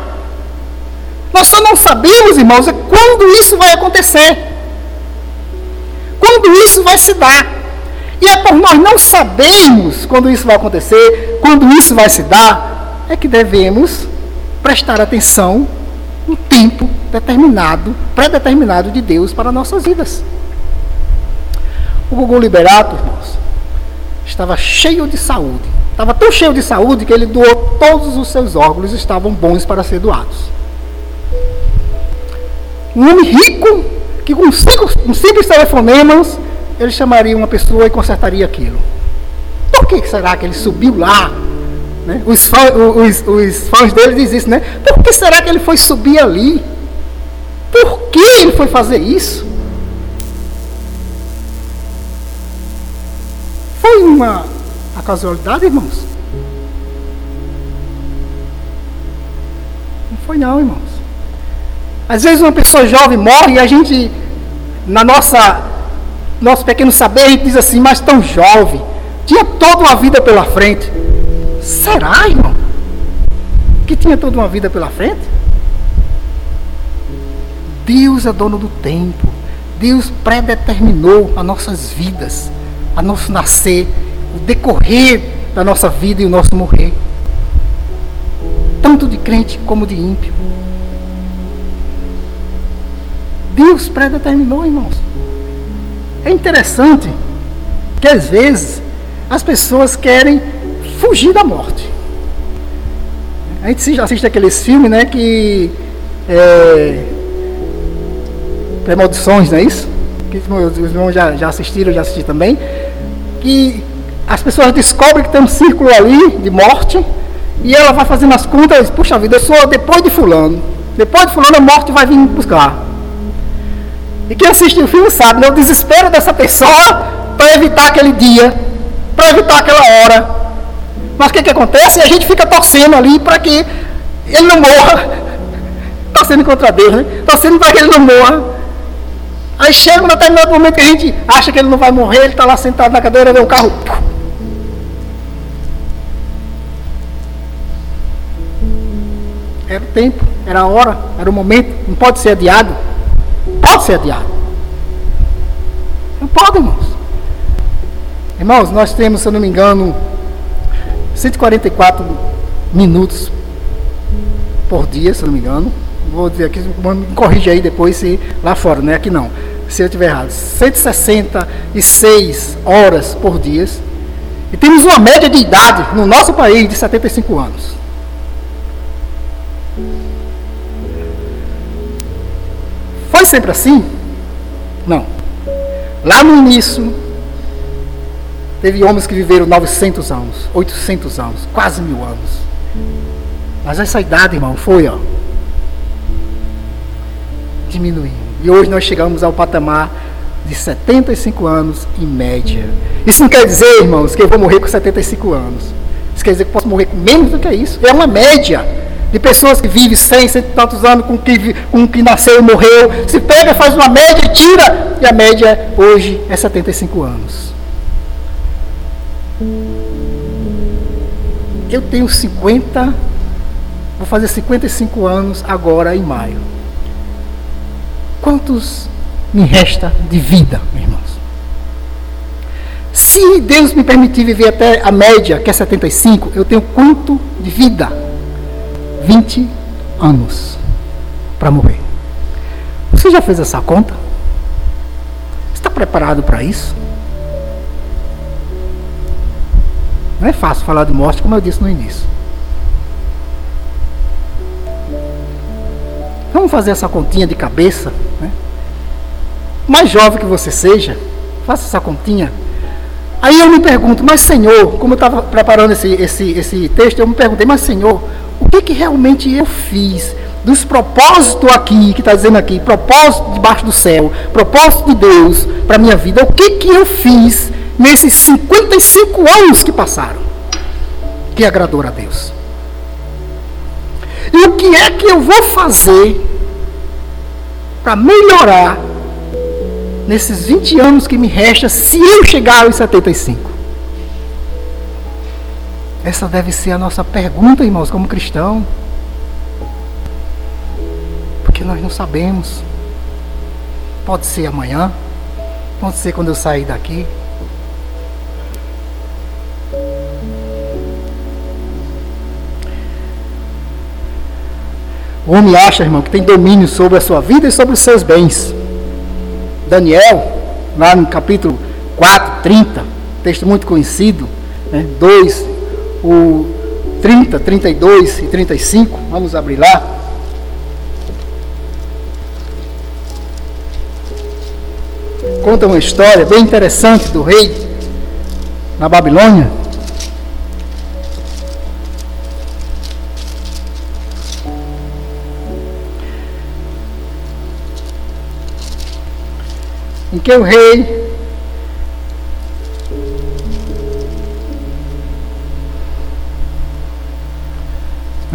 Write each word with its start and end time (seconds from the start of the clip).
Nós 1.35 1.49
só 1.49 1.59
não 1.59 1.75
sabemos, 1.75 2.37
irmãos, 2.37 2.65
é 2.65 2.71
quando 2.71 3.27
isso 3.27 3.57
vai 3.57 3.73
acontecer. 3.73 4.37
Quando 6.17 6.49
isso 6.63 6.81
vai 6.81 6.97
se 6.97 7.13
dar. 7.13 7.45
E 8.21 8.25
é 8.25 8.37
por 8.37 8.53
nós 8.53 8.77
não 8.79 8.97
sabermos 8.97 10.05
quando 10.05 10.29
isso 10.29 10.47
vai 10.47 10.55
acontecer, 10.55 11.39
quando 11.41 11.67
isso 11.73 11.93
vai 11.93 12.07
se 12.07 12.23
dar, 12.23 13.05
é 13.09 13.17
que 13.17 13.27
devemos 13.27 14.07
prestar 14.63 15.01
atenção 15.01 15.67
no 16.25 16.37
tempo 16.37 16.89
determinado, 17.11 17.93
pré-determinado 18.15 18.89
de 18.89 19.01
Deus 19.01 19.33
para 19.33 19.51
nossas 19.51 19.83
vidas. 19.83 20.23
O 22.09 22.15
Gugu 22.15 22.39
Liberato, 22.39 22.95
irmãos, 22.95 23.37
estava 24.25 24.55
cheio 24.55 25.05
de 25.05 25.17
saúde. 25.17 25.69
Estava 25.91 26.13
tão 26.13 26.31
cheio 26.31 26.53
de 26.53 26.63
saúde 26.63 27.03
que 27.03 27.11
ele 27.11 27.25
doou 27.25 27.77
todos 27.77 28.15
os 28.15 28.29
seus 28.29 28.55
órgãos, 28.55 28.93
estavam 28.93 29.31
bons 29.31 29.65
para 29.65 29.83
ser 29.83 29.99
doados. 29.99 30.54
Um 32.95 33.09
homem 33.09 33.25
rico, 33.25 33.83
que 34.25 34.33
com 34.33 34.51
cinco, 34.51 34.99
com 34.99 35.13
simples 35.13 35.45
telefonemas, 35.47 36.39
ele 36.79 36.91
chamaria 36.91 37.35
uma 37.35 37.47
pessoa 37.47 37.85
e 37.85 37.89
consertaria 37.89 38.45
aquilo. 38.45 38.79
Por 39.71 39.87
que 39.87 40.07
será 40.07 40.37
que 40.37 40.45
ele 40.45 40.53
subiu 40.53 40.97
lá? 40.97 41.31
Né? 42.05 42.21
Os, 42.25 42.49
os, 42.49 43.27
os 43.27 43.67
fãs 43.67 43.91
dele 43.91 44.15
dizem 44.15 44.37
isso, 44.37 44.49
né? 44.49 44.61
Por 44.83 45.03
que 45.03 45.11
será 45.11 45.41
que 45.41 45.49
ele 45.49 45.59
foi 45.59 45.75
subir 45.75 46.19
ali? 46.19 46.63
Por 47.71 48.09
que 48.09 48.19
ele 48.41 48.51
foi 48.53 48.67
fazer 48.67 48.99
isso? 48.99 49.45
Foi 53.81 54.03
uma 54.03 54.45
a 54.95 55.01
casualidade, 55.01 55.65
irmãos? 55.65 56.05
Não 60.09 60.17
foi 60.25 60.37
não, 60.37 60.59
irmãos. 60.59 60.84
Às 62.07 62.23
vezes 62.23 62.41
uma 62.41 62.51
pessoa 62.51 62.85
jovem 62.85 63.17
morre 63.17 63.53
e 63.53 63.59
a 63.59 63.65
gente, 63.65 64.11
na 64.87 65.03
nossa 65.03 65.63
nosso 66.41 66.65
pequeno 66.65 66.91
saber, 66.91 67.23
a 67.23 67.29
gente 67.29 67.43
diz 67.45 67.55
assim, 67.55 67.79
mas 67.79 67.99
tão 67.99 68.21
jovem, 68.21 68.81
tinha 69.25 69.43
toda 69.43 69.77
uma 69.77 69.95
vida 69.95 70.21
pela 70.21 70.45
frente. 70.45 70.91
Será, 71.61 72.27
irmão? 72.27 72.53
Que 73.87 73.95
tinha 73.95 74.17
toda 74.17 74.37
uma 74.37 74.47
vida 74.47 74.69
pela 74.69 74.89
frente? 74.89 75.21
Deus 77.85 78.25
é 78.25 78.33
dono 78.33 78.57
do 78.57 78.67
tempo. 78.67 79.27
Deus 79.79 80.11
predeterminou 80.23 81.33
as 81.35 81.45
nossas 81.45 81.91
vidas, 81.91 82.51
a 82.95 83.01
nosso 83.01 83.31
nascer, 83.31 83.87
o 84.35 84.39
decorrer 84.39 85.21
da 85.53 85.63
nossa 85.63 85.89
vida 85.89 86.21
e 86.21 86.25
o 86.25 86.29
nosso 86.29 86.55
morrer. 86.55 86.93
Tanto 88.81 89.07
de 89.07 89.17
crente 89.17 89.59
como 89.65 89.87
de 89.87 89.95
ímpio. 89.95 90.33
Deus 93.55 93.87
predeterminou, 93.87 94.65
irmãos. 94.65 94.95
É 96.25 96.29
interessante 96.29 97.09
que 98.01 98.07
às 98.07 98.27
vezes 98.27 98.81
as 99.29 99.41
pessoas 99.41 99.95
querem 99.95 100.41
fugir 100.99 101.33
da 101.33 101.43
morte. 101.43 101.89
A 103.63 103.69
gente 103.69 103.99
assiste 103.99 104.27
aqueles 104.27 104.61
filmes, 104.61 104.91
né, 104.91 105.05
que 105.05 105.71
é, 106.29 107.03
premonições, 108.83 109.49
não 109.49 109.57
é 109.57 109.63
isso? 109.63 109.87
Que 110.29 110.37
os 110.37 110.77
irmãos 110.77 111.13
já, 111.13 111.35
já 111.35 111.47
assistiram, 111.47 111.93
já 111.93 112.01
assisti 112.01 112.23
também. 112.23 112.59
Que 113.41 113.83
as 114.27 114.43
pessoas 114.43 114.71
descobrem 114.73 115.23
que 115.23 115.29
tem 115.29 115.41
um 115.41 115.47
círculo 115.47 115.89
ali 115.91 116.37
de 116.37 116.49
morte 116.49 117.03
e 117.63 117.73
ela 117.73 117.93
vai 117.93 118.05
fazendo 118.05 118.33
as 118.35 118.45
contas 118.45 118.89
puxa 118.89 119.17
vida, 119.17 119.37
eu 119.37 119.39
sou 119.39 119.65
depois 119.65 120.03
de 120.03 120.09
fulano. 120.09 120.61
Depois 120.97 121.25
de 121.25 121.33
fulano 121.33 121.57
a 121.57 121.61
morte 121.61 121.91
vai 121.91 122.05
vir 122.05 122.17
buscar. 122.17 122.84
E 124.29 124.35
quem 124.35 124.47
assiste 124.47 124.81
o 124.81 124.87
filme 124.87 125.09
sabe, 125.11 125.41
né, 125.41 125.47
o 125.49 125.53
desespero 125.53 126.09
dessa 126.09 126.33
pessoa 126.33 127.25
para 127.37 127.53
evitar 127.53 127.87
aquele 127.87 128.11
dia, 128.13 128.53
para 129.15 129.29
evitar 129.29 129.59
aquela 129.59 129.81
hora. 129.81 130.29
Mas 131.17 131.29
o 131.29 131.33
que, 131.33 131.43
que 131.43 131.49
acontece? 131.49 132.01
A 132.01 132.07
gente 132.07 132.25
fica 132.25 132.45
torcendo 132.45 132.95
ali 132.95 133.19
para 133.19 133.37
que 133.37 133.65
ele 134.27 134.47
não 134.47 134.59
morra. 134.59 135.25
Torcendo 136.11 136.45
contra 136.45 136.71
Deus, 136.71 136.93
né? 136.93 137.05
Torcendo 137.25 137.59
para 137.59 137.71
que 137.71 137.79
ele 137.79 137.89
não 137.89 137.99
morra. 137.99 138.41
Aí 139.59 139.73
chega 139.73 140.03
um 140.03 140.07
determinado 140.07 140.49
momento 140.49 140.75
que 140.75 140.81
a 140.81 140.85
gente 140.85 141.13
acha 141.27 141.51
que 141.51 141.59
ele 141.59 141.69
não 141.69 141.77
vai 141.77 141.91
morrer, 141.91 142.19
ele 142.19 142.29
está 142.29 142.45
lá 142.45 142.57
sentado 142.57 142.91
na 142.91 143.01
cadeira, 143.01 143.31
vê 143.31 143.39
um 143.39 143.45
carro. 143.45 143.71
Era 149.67 149.83
o 149.83 149.87
tempo, 149.87 150.23
era 150.45 150.61
a 150.61 150.67
hora, 150.67 150.97
era 151.19 151.29
o 151.29 151.33
momento, 151.33 151.73
não 151.87 151.95
pode 151.95 152.19
ser 152.19 152.29
adiado 152.29 152.75
adiado. 153.93 154.25
Não 156.19 156.27
pode, 156.27 156.57
irmãos. 156.57 156.85
Irmãos, 158.39 158.71
nós 158.71 158.93
temos, 158.93 159.21
se 159.21 159.27
eu 159.27 159.31
não 159.31 159.39
me 159.39 159.47
engano, 159.47 159.95
144 161.15 162.03
minutos 162.73 163.31
por 164.67 164.87
dia, 164.87 165.13
se 165.13 165.21
eu 165.23 165.27
não 165.27 165.33
me 165.33 165.39
engano. 165.39 165.71
Vou 166.11 166.29
dizer 166.29 166.43
aqui, 166.45 166.59
me 166.59 167.05
corrija 167.15 167.51
aí 167.51 167.61
depois 167.61 167.95
se 167.95 168.19
lá 168.43 168.55
fora, 168.55 168.81
né? 168.81 168.95
Aqui 168.95 169.09
não. 169.09 169.31
Se 169.69 169.81
eu 169.81 169.85
estiver 169.85 170.09
errado. 170.09 170.29
166 170.29 172.57
horas 172.65 173.15
por 173.15 173.39
dia. 173.39 173.65
E 174.51 174.57
temos 174.57 174.83
uma 174.83 174.99
média 174.99 175.29
de 175.29 175.37
idade 175.39 175.95
no 175.95 176.05
nosso 176.05 176.33
país 176.33 176.67
de 176.67 176.75
75 176.75 177.37
anos. 177.37 177.84
Foi 183.15 183.25
sempre 183.25 183.49
assim? 183.49 183.81
Não. 184.85 185.05
Lá 186.03 186.21
no 186.21 186.35
início, 186.35 186.93
teve 188.61 188.83
homens 188.83 189.07
que 189.07 189.15
viveram 189.15 189.45
900 189.45 190.11
anos, 190.11 190.49
800 190.53 191.17
anos, 191.17 191.47
quase 191.53 191.81
mil 191.81 192.03
anos. 192.03 192.41
Mas 193.63 193.79
essa 193.79 194.01
idade, 194.01 194.35
irmão, 194.35 194.57
foi, 194.57 194.85
ó, 194.87 194.97
diminuindo. 197.69 198.11
E 198.43 198.49
hoje 198.49 198.69
nós 198.69 198.83
chegamos 198.83 199.23
ao 199.23 199.31
patamar 199.31 199.89
de 200.45 200.53
75 200.53 201.47
anos 201.47 201.87
em 201.97 202.05
média. 202.05 202.65
Isso 203.07 203.21
não 203.21 203.29
quer 203.29 203.45
dizer, 203.45 203.79
irmãos, 203.79 204.13
que 204.13 204.23
eu 204.23 204.27
vou 204.27 204.37
morrer 204.37 204.59
com 204.59 204.67
75 204.67 205.31
anos. 205.31 205.63
Isso 206.13 206.23
quer 206.23 206.31
dizer 206.31 206.43
que 206.43 206.51
posso 206.51 206.67
morrer 206.67 206.87
com 206.87 206.97
menos 206.97 207.31
do 207.31 207.39
que 207.39 207.49
isso. 207.49 207.79
É 207.81 207.93
uma 207.93 208.07
média 208.07 208.65
de 209.11 209.19
pessoas 209.19 209.61
que 209.61 209.67
vivem 209.67 209.95
100, 209.95 210.27
cento 210.27 210.47
e 210.49 210.53
tantos 210.53 210.83
anos 210.83 211.05
com 211.05 211.17
que, 211.17 211.53
com 211.71 211.87
que 211.87 212.01
nasceu 212.01 212.39
e 212.39 212.41
morreu. 212.41 212.91
Se 213.07 213.19
pega, 213.19 213.53
faz 213.53 213.73
uma 213.73 213.87
média 213.87 214.25
e 214.25 214.29
tira. 214.29 214.97
E 215.01 215.05
a 215.05 215.11
média 215.11 215.69
hoje 215.77 216.21
é 216.29 216.35
75 216.35 217.03
anos. 217.03 217.53
Eu 221.69 221.81
tenho 221.81 222.07
50, 222.07 222.93
vou 223.97 224.07
fazer 224.07 224.27
55 224.27 225.05
anos 225.05 225.43
agora 225.47 225.95
em 225.95 226.01
maio. 226.01 226.37
Quantos 228.21 228.87
me 229.33 229.43
resta 229.43 229.91
de 230.09 230.19
vida, 230.19 230.61
meus 230.73 230.85
irmãos? 230.85 231.19
Se 232.93 233.41
Deus 233.41 233.73
me 233.73 233.83
permitir 233.83 234.23
viver 234.23 234.47
até 234.47 234.81
a 234.81 234.91
média, 234.91 235.39
que 235.39 235.49
é 235.49 235.53
75, 235.53 236.31
eu 236.35 236.45
tenho 236.45 236.61
quanto 236.61 237.19
de 237.39 237.49
vida? 237.49 238.04
20 239.05 239.47
anos 239.99 240.57
para 241.37 241.51
morrer. 241.51 241.79
Você 242.91 243.09
já 243.09 243.21
fez 243.21 243.39
essa 243.39 243.61
conta? 243.61 243.93
Está 245.53 245.69
preparado 245.69 246.23
para 246.23 246.43
isso? 246.43 246.75
Não 250.19 250.27
é 250.27 250.33
fácil 250.33 250.65
falar 250.65 250.85
de 250.85 250.93
morte, 250.93 251.21
como 251.21 251.35
eu 251.35 251.41
disse 251.41 251.61
no 251.61 251.69
início. 251.69 252.07
Vamos 256.33 256.49
fazer 256.49 256.71
essa 256.71 256.87
continha 256.87 257.27
de 257.27 257.35
cabeça. 257.35 257.91
Né? 258.19 258.31
Mais 259.67 259.89
jovem 259.89 260.19
que 260.19 260.25
você 260.25 260.51
seja, 260.51 260.97
faça 261.45 261.65
essa 261.65 261.79
continha. 261.79 262.31
Aí 263.21 263.39
eu 263.39 263.49
me 263.49 263.59
pergunto, 263.59 264.03
mas 264.03 264.21
Senhor, 264.21 264.73
como 264.77 264.93
eu 264.93 264.95
estava 264.95 265.21
preparando 265.21 265.71
esse, 265.71 265.87
esse, 265.93 266.31
esse 266.31 266.69
texto, 266.69 266.99
eu 266.99 267.07
me 267.07 267.15
perguntei, 267.15 267.45
mas 267.45 267.61
Senhor, 267.61 268.01
o 268.39 268.49
que, 268.49 268.61
que 268.61 268.73
realmente 268.73 269.31
eu 269.33 269.45
fiz 269.45 270.15
dos 270.43 270.63
propósitos 270.63 271.49
aqui, 271.51 271.93
que 271.93 272.01
está 272.01 272.13
dizendo 272.13 272.37
aqui, 272.37 272.59
propósito 272.59 273.31
debaixo 273.33 273.65
do 273.65 273.71
céu, 273.71 274.11
propósito 274.31 274.89
de 274.89 274.95
Deus 274.95 275.47
para 275.65 275.77
a 275.77 275.79
minha 275.79 275.95
vida, 275.95 276.23
o 276.23 276.31
que, 276.31 276.51
que 276.51 276.69
eu 276.69 276.85
fiz 276.85 277.51
nesses 277.77 278.13
55 278.13 279.27
anos 279.27 279.63
que 279.63 279.71
passaram 279.71 280.23
que 281.35 281.43
agradou 281.43 281.81
a 281.81 281.89
Deus? 281.89 282.31
E 284.31 284.37
o 284.47 284.53
que 284.53 284.75
é 284.75 284.91
que 284.91 285.05
eu 285.05 285.21
vou 285.21 285.43
fazer 285.43 286.21
para 287.83 287.95
melhorar 287.95 288.77
nesses 290.07 290.45
20 290.45 290.79
anos 290.79 291.07
que 291.07 291.17
me 291.17 291.27
resta 291.27 291.69
se 291.69 291.99
eu 291.99 292.23
chegar 292.23 292.65
aos 292.65 292.75
75? 292.75 293.54
Essa 296.05 296.27
deve 296.27 296.51
ser 296.51 296.69
a 296.69 296.77
nossa 296.77 297.03
pergunta, 297.03 297.63
irmãos, 297.63 297.89
como 297.89 298.07
cristão. 298.07 298.63
Porque 301.43 301.63
nós 301.63 301.81
não 301.81 301.89
sabemos. 301.89 302.61
Pode 304.05 304.27
ser 304.27 304.45
amanhã, 304.45 304.91
pode 305.81 305.97
ser 305.97 306.13
quando 306.13 306.27
eu 306.27 306.35
sair 306.35 306.63
daqui. 306.63 307.07
O 315.25 315.31
homem 315.33 315.55
acha, 315.55 315.81
irmão, 315.81 316.03
que 316.03 316.11
tem 316.11 316.21
domínio 316.21 316.67
sobre 316.67 316.99
a 316.99 317.01
sua 317.01 317.19
vida 317.19 317.47
e 317.47 317.51
sobre 317.51 317.73
os 317.73 317.79
seus 317.79 318.03
bens. 318.03 318.53
Daniel, 319.67 320.39
lá 320.77 320.95
no 320.95 321.07
capítulo 321.07 321.57
4, 321.95 322.43
30, 322.43 322.85
texto 323.23 323.47
muito 323.47 323.65
conhecido, 323.65 324.29
né, 324.71 324.85
2, 324.99 325.54
o 326.05 326.45
30, 327.01 327.39
32 327.39 328.19
e 328.19 328.27
35, 328.27 328.99
vamos 329.09 329.33
abrir 329.33 329.57
lá. 329.57 329.95
Conta 335.43 335.67
uma 335.67 335.77
história 335.77 336.25
bem 336.25 336.41
interessante 336.41 337.09
do 337.09 337.21
rei 337.21 337.51
na 338.79 338.87
Babilônia. 338.87 339.49
em 350.13 350.19
que 350.19 350.31
o 350.31 350.43
rei 350.43 351.04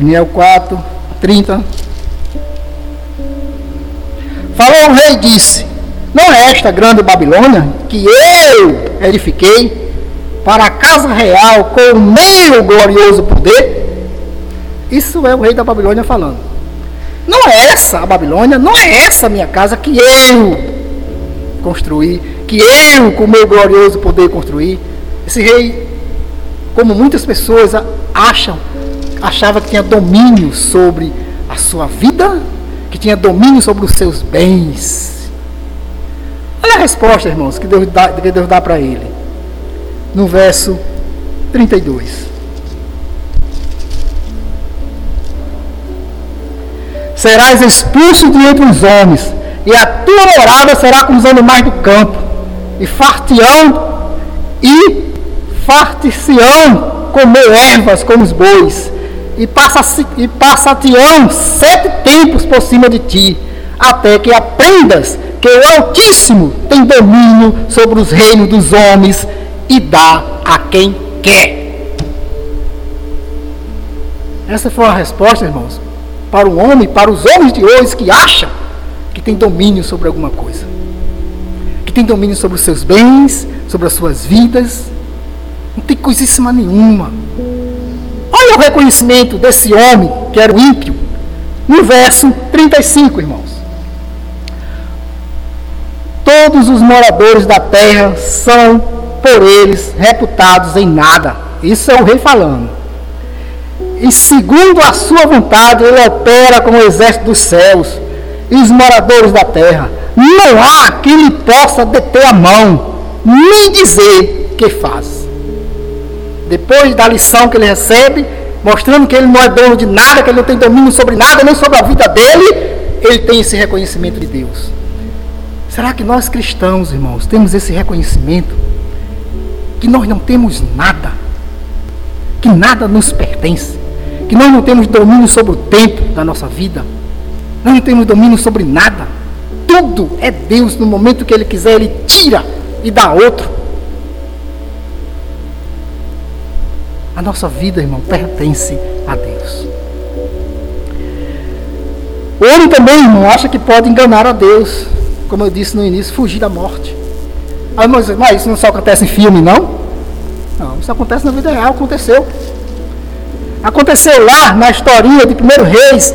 Daniel 0.01 0.25
4, 0.25 0.83
30. 1.21 1.63
Falou 4.57 4.89
o 4.89 4.95
rei 4.95 5.13
e 5.13 5.17
disse: 5.19 5.67
Não 6.15 6.33
é 6.33 6.51
esta 6.51 6.71
grande 6.71 7.03
Babilônia 7.03 7.69
que 7.87 8.07
eu 8.07 8.99
edifiquei 9.03 9.93
para 10.43 10.65
a 10.65 10.71
casa 10.71 11.09
real 11.09 11.65
com 11.75 11.99
o 11.99 12.01
meu 12.01 12.65
glorioso 12.65 13.25
poder? 13.25 14.09
Isso 14.91 15.27
é 15.27 15.35
o 15.35 15.43
rei 15.43 15.53
da 15.53 15.63
Babilônia 15.63 16.03
falando. 16.03 16.39
Não 17.29 17.47
é 17.47 17.71
essa 17.71 17.99
a 17.99 18.07
Babilônia, 18.07 18.59
não 18.59 18.75
é 18.75 19.05
essa 19.05 19.27
a 19.27 19.31
minha 19.31 19.47
casa 19.47 19.77
que 19.77 19.99
eu 19.99 20.81
construir, 21.63 22.21
que 22.49 22.59
eu, 22.59 23.13
com 23.13 23.25
o 23.25 23.29
meu 23.29 23.47
glorioso 23.47 23.99
poder, 23.99 24.31
construir. 24.31 24.81
Esse 25.27 25.43
rei, 25.43 25.87
como 26.75 26.95
muitas 26.95 27.27
pessoas 27.27 27.73
acham, 28.15 28.59
achava 29.21 29.61
que 29.61 29.71
tinha 29.71 29.83
domínio 29.83 30.53
sobre 30.55 31.13
a 31.49 31.57
sua 31.57 31.87
vida, 31.87 32.41
que 32.91 32.99
tinha 32.99 33.17
domínio 33.17 33.61
sobre 33.61 33.85
os 33.85 33.93
seus 33.93 34.23
bens. 34.23 35.31
Olha 36.63 36.75
a 36.75 36.79
resposta, 36.79 37.29
irmãos, 37.29 37.59
que 37.59 37.67
Deus 37.67 37.87
dá, 37.89 38.09
que 38.09 38.31
Deus 38.31 38.49
dá 38.49 38.61
para 38.61 38.79
ele. 38.79 39.07
No 40.15 40.27
verso 40.27 40.79
32. 41.53 42.31
Serás 47.17 47.61
expulso 47.61 48.31
de 48.31 48.39
entre 48.39 48.65
os 48.65 48.83
homens, 48.83 49.33
e 49.67 49.75
a 49.75 49.87
tua 49.87 50.27
morada 50.39 50.75
será 50.75 51.05
como 51.05 51.19
os 51.19 51.27
animais 51.27 51.63
do 51.63 51.73
campo, 51.73 52.17
e 52.79 52.87
fartião 52.87 54.09
e 54.63 55.13
farticião 55.67 57.11
comer 57.13 57.51
ervas 57.51 58.03
como 58.03 58.25
os 58.25 58.33
bois, 58.33 58.91
e 59.41 59.47
passa-te-ão 60.29 61.31
sete 61.31 61.89
tempos 62.05 62.45
por 62.45 62.61
cima 62.61 62.91
de 62.91 62.99
ti, 62.99 63.39
até 63.79 64.19
que 64.19 64.31
aprendas 64.31 65.19
que 65.41 65.49
o 65.49 65.77
Altíssimo 65.77 66.53
tem 66.69 66.85
domínio 66.85 67.55
sobre 67.71 67.99
os 67.99 68.11
reinos 68.11 68.49
dos 68.49 68.71
homens 68.75 69.27
e 69.67 69.81
dá 69.81 70.23
a 70.45 70.59
quem 70.59 70.95
quer. 71.23 71.95
Essa 74.47 74.71
foi 74.71 74.85
a 74.85 74.93
resposta, 74.93 75.47
irmãos, 75.47 75.81
para 76.31 76.47
o 76.47 76.59
homem, 76.59 76.87
para 76.87 77.11
os 77.11 77.25
homens 77.25 77.55
de 77.55 77.65
hoje 77.65 77.97
que 77.97 78.11
acham 78.11 78.51
que 79.15 79.23
tem 79.23 79.35
domínio 79.35 79.83
sobre 79.83 80.09
alguma 80.09 80.29
coisa, 80.29 80.67
que 81.87 81.93
tem 81.93 82.05
domínio 82.05 82.37
sobre 82.37 82.57
os 82.57 82.61
seus 82.61 82.85
bens, 82.85 83.49
sobre 83.69 83.87
as 83.87 83.95
suas 83.95 84.27
vidas. 84.27 84.85
Não 85.75 85.83
tem 85.83 85.97
coisíssima 85.97 86.53
nenhuma. 86.53 87.11
O 88.55 88.59
reconhecimento 88.59 89.39
desse 89.39 89.73
homem, 89.73 90.11
que 90.33 90.41
era 90.41 90.55
o 90.55 90.59
ímpio, 90.59 90.95
no 91.69 91.85
verso 91.85 92.33
35, 92.51 93.21
irmãos. 93.21 93.51
Todos 96.25 96.69
os 96.69 96.81
moradores 96.81 97.47
da 97.47 97.61
terra 97.61 98.17
são, 98.17 98.79
por 99.23 99.43
eles, 99.43 99.95
reputados 99.97 100.77
em 100.77 100.87
nada. 100.87 101.37
Isso 101.63 101.91
é 101.91 102.01
o 102.01 102.05
rei 102.05 102.19
falando. 102.19 102.69
E 104.01 104.11
segundo 104.11 104.81
a 104.81 104.93
sua 104.93 105.27
vontade, 105.27 105.85
ele 105.85 106.07
opera 106.07 106.61
como 106.61 106.79
o 106.79 106.83
exército 106.83 107.27
dos 107.27 107.39
céus 107.39 107.99
e 108.51 108.57
os 108.57 108.71
moradores 108.71 109.31
da 109.31 109.45
terra. 109.45 109.91
Não 110.17 110.63
há 110.63 110.93
quem 111.03 111.25
lhe 111.25 111.31
possa 111.31 111.85
deter 111.85 112.25
a 112.27 112.33
mão, 112.33 112.95
nem 113.25 113.71
dizer 113.73 114.55
que 114.57 114.71
faz. 114.71 115.20
Depois 116.51 116.95
da 116.95 117.09
lição 117.09 117.49
que 117.49 117.57
ele 117.57 117.65
recebe, 117.65 118.27
mostrando 118.63 119.07
que 119.07 119.17
ele 119.17 119.27
não 119.27 119.41
é 119.41 119.49
dono 119.49 119.75
de 119.75 119.87
nada, 119.87 120.23
que 120.23 120.29
ele 120.29 120.37
não 120.37 120.45
tem 120.45 120.59
domínio 120.59 120.93
sobre 120.93 121.17
nada, 121.17 121.43
nem 121.43 121.55
sobre 121.55 121.79
a 121.79 121.83
vida 121.83 122.07
dele, 122.09 122.45
ele 123.01 123.21
tem 123.21 123.41
esse 123.41 123.57
reconhecimento 123.57 124.21
de 124.21 124.27
Deus. 124.27 124.71
Será 125.71 125.95
que 125.95 126.05
nós 126.05 126.29
cristãos, 126.29 126.93
irmãos, 126.93 127.25
temos 127.25 127.55
esse 127.55 127.73
reconhecimento? 127.73 128.55
Que 129.81 129.89
nós 129.89 130.07
não 130.07 130.19
temos 130.19 130.63
nada, 130.77 131.13
que 132.43 132.51
nada 132.51 132.87
nos 132.87 133.11
pertence, 133.11 133.79
que 134.29 134.35
nós 134.35 134.53
não 134.53 134.61
temos 134.61 134.87
domínio 134.87 135.27
sobre 135.27 135.53
o 135.53 135.57
tempo 135.57 136.03
da 136.13 136.23
nossa 136.23 136.47
vida 136.47 136.85
nós 137.65 137.75
não 137.75 137.81
temos 137.81 138.07
domínio 138.07 138.39
sobre 138.39 138.65
nada. 138.65 139.07
Tudo 139.67 140.11
é 140.21 140.31
Deus. 140.31 140.77
No 140.77 140.87
momento 140.87 141.25
que 141.25 141.35
Ele 141.35 141.45
quiser, 141.45 141.75
Ele 141.75 141.91
tira 142.07 142.45
e 142.83 142.91
dá 142.91 143.13
outro. 143.13 143.49
A 147.21 147.23
nossa 147.23 147.49
vida, 147.49 147.83
irmão, 147.83 148.01
pertence 148.01 148.79
a 149.07 149.15
Deus. 149.15 149.67
O 152.41 152.47
homem 152.47 152.67
também, 152.67 152.95
irmão, 152.95 153.29
acha 153.29 153.47
que 153.47 153.59
pode 153.59 153.91
enganar 153.91 154.27
a 154.27 154.33
Deus. 154.33 154.87
Como 155.29 155.45
eu 155.45 155.51
disse 155.51 155.77
no 155.77 155.85
início, 155.85 156.15
fugir 156.15 156.39
da 156.39 156.49
morte. 156.49 156.97
Aí, 157.77 157.87
mas, 157.87 158.09
mas 158.17 158.41
isso 158.41 158.49
não 158.49 158.57
só 158.57 158.69
acontece 158.69 159.05
em 159.05 159.07
filme, 159.07 159.43
não? 159.43 159.81
Não, 160.59 160.79
isso 160.81 160.91
acontece 160.91 161.27
na 161.27 161.31
vida 161.31 161.51
real, 161.51 161.73
aconteceu. 161.73 162.27
Aconteceu 163.63 164.25
lá 164.25 164.55
na 164.55 164.71
historinha 164.71 165.27
de 165.27 165.35
1 165.35 165.63
Reis 165.65 166.15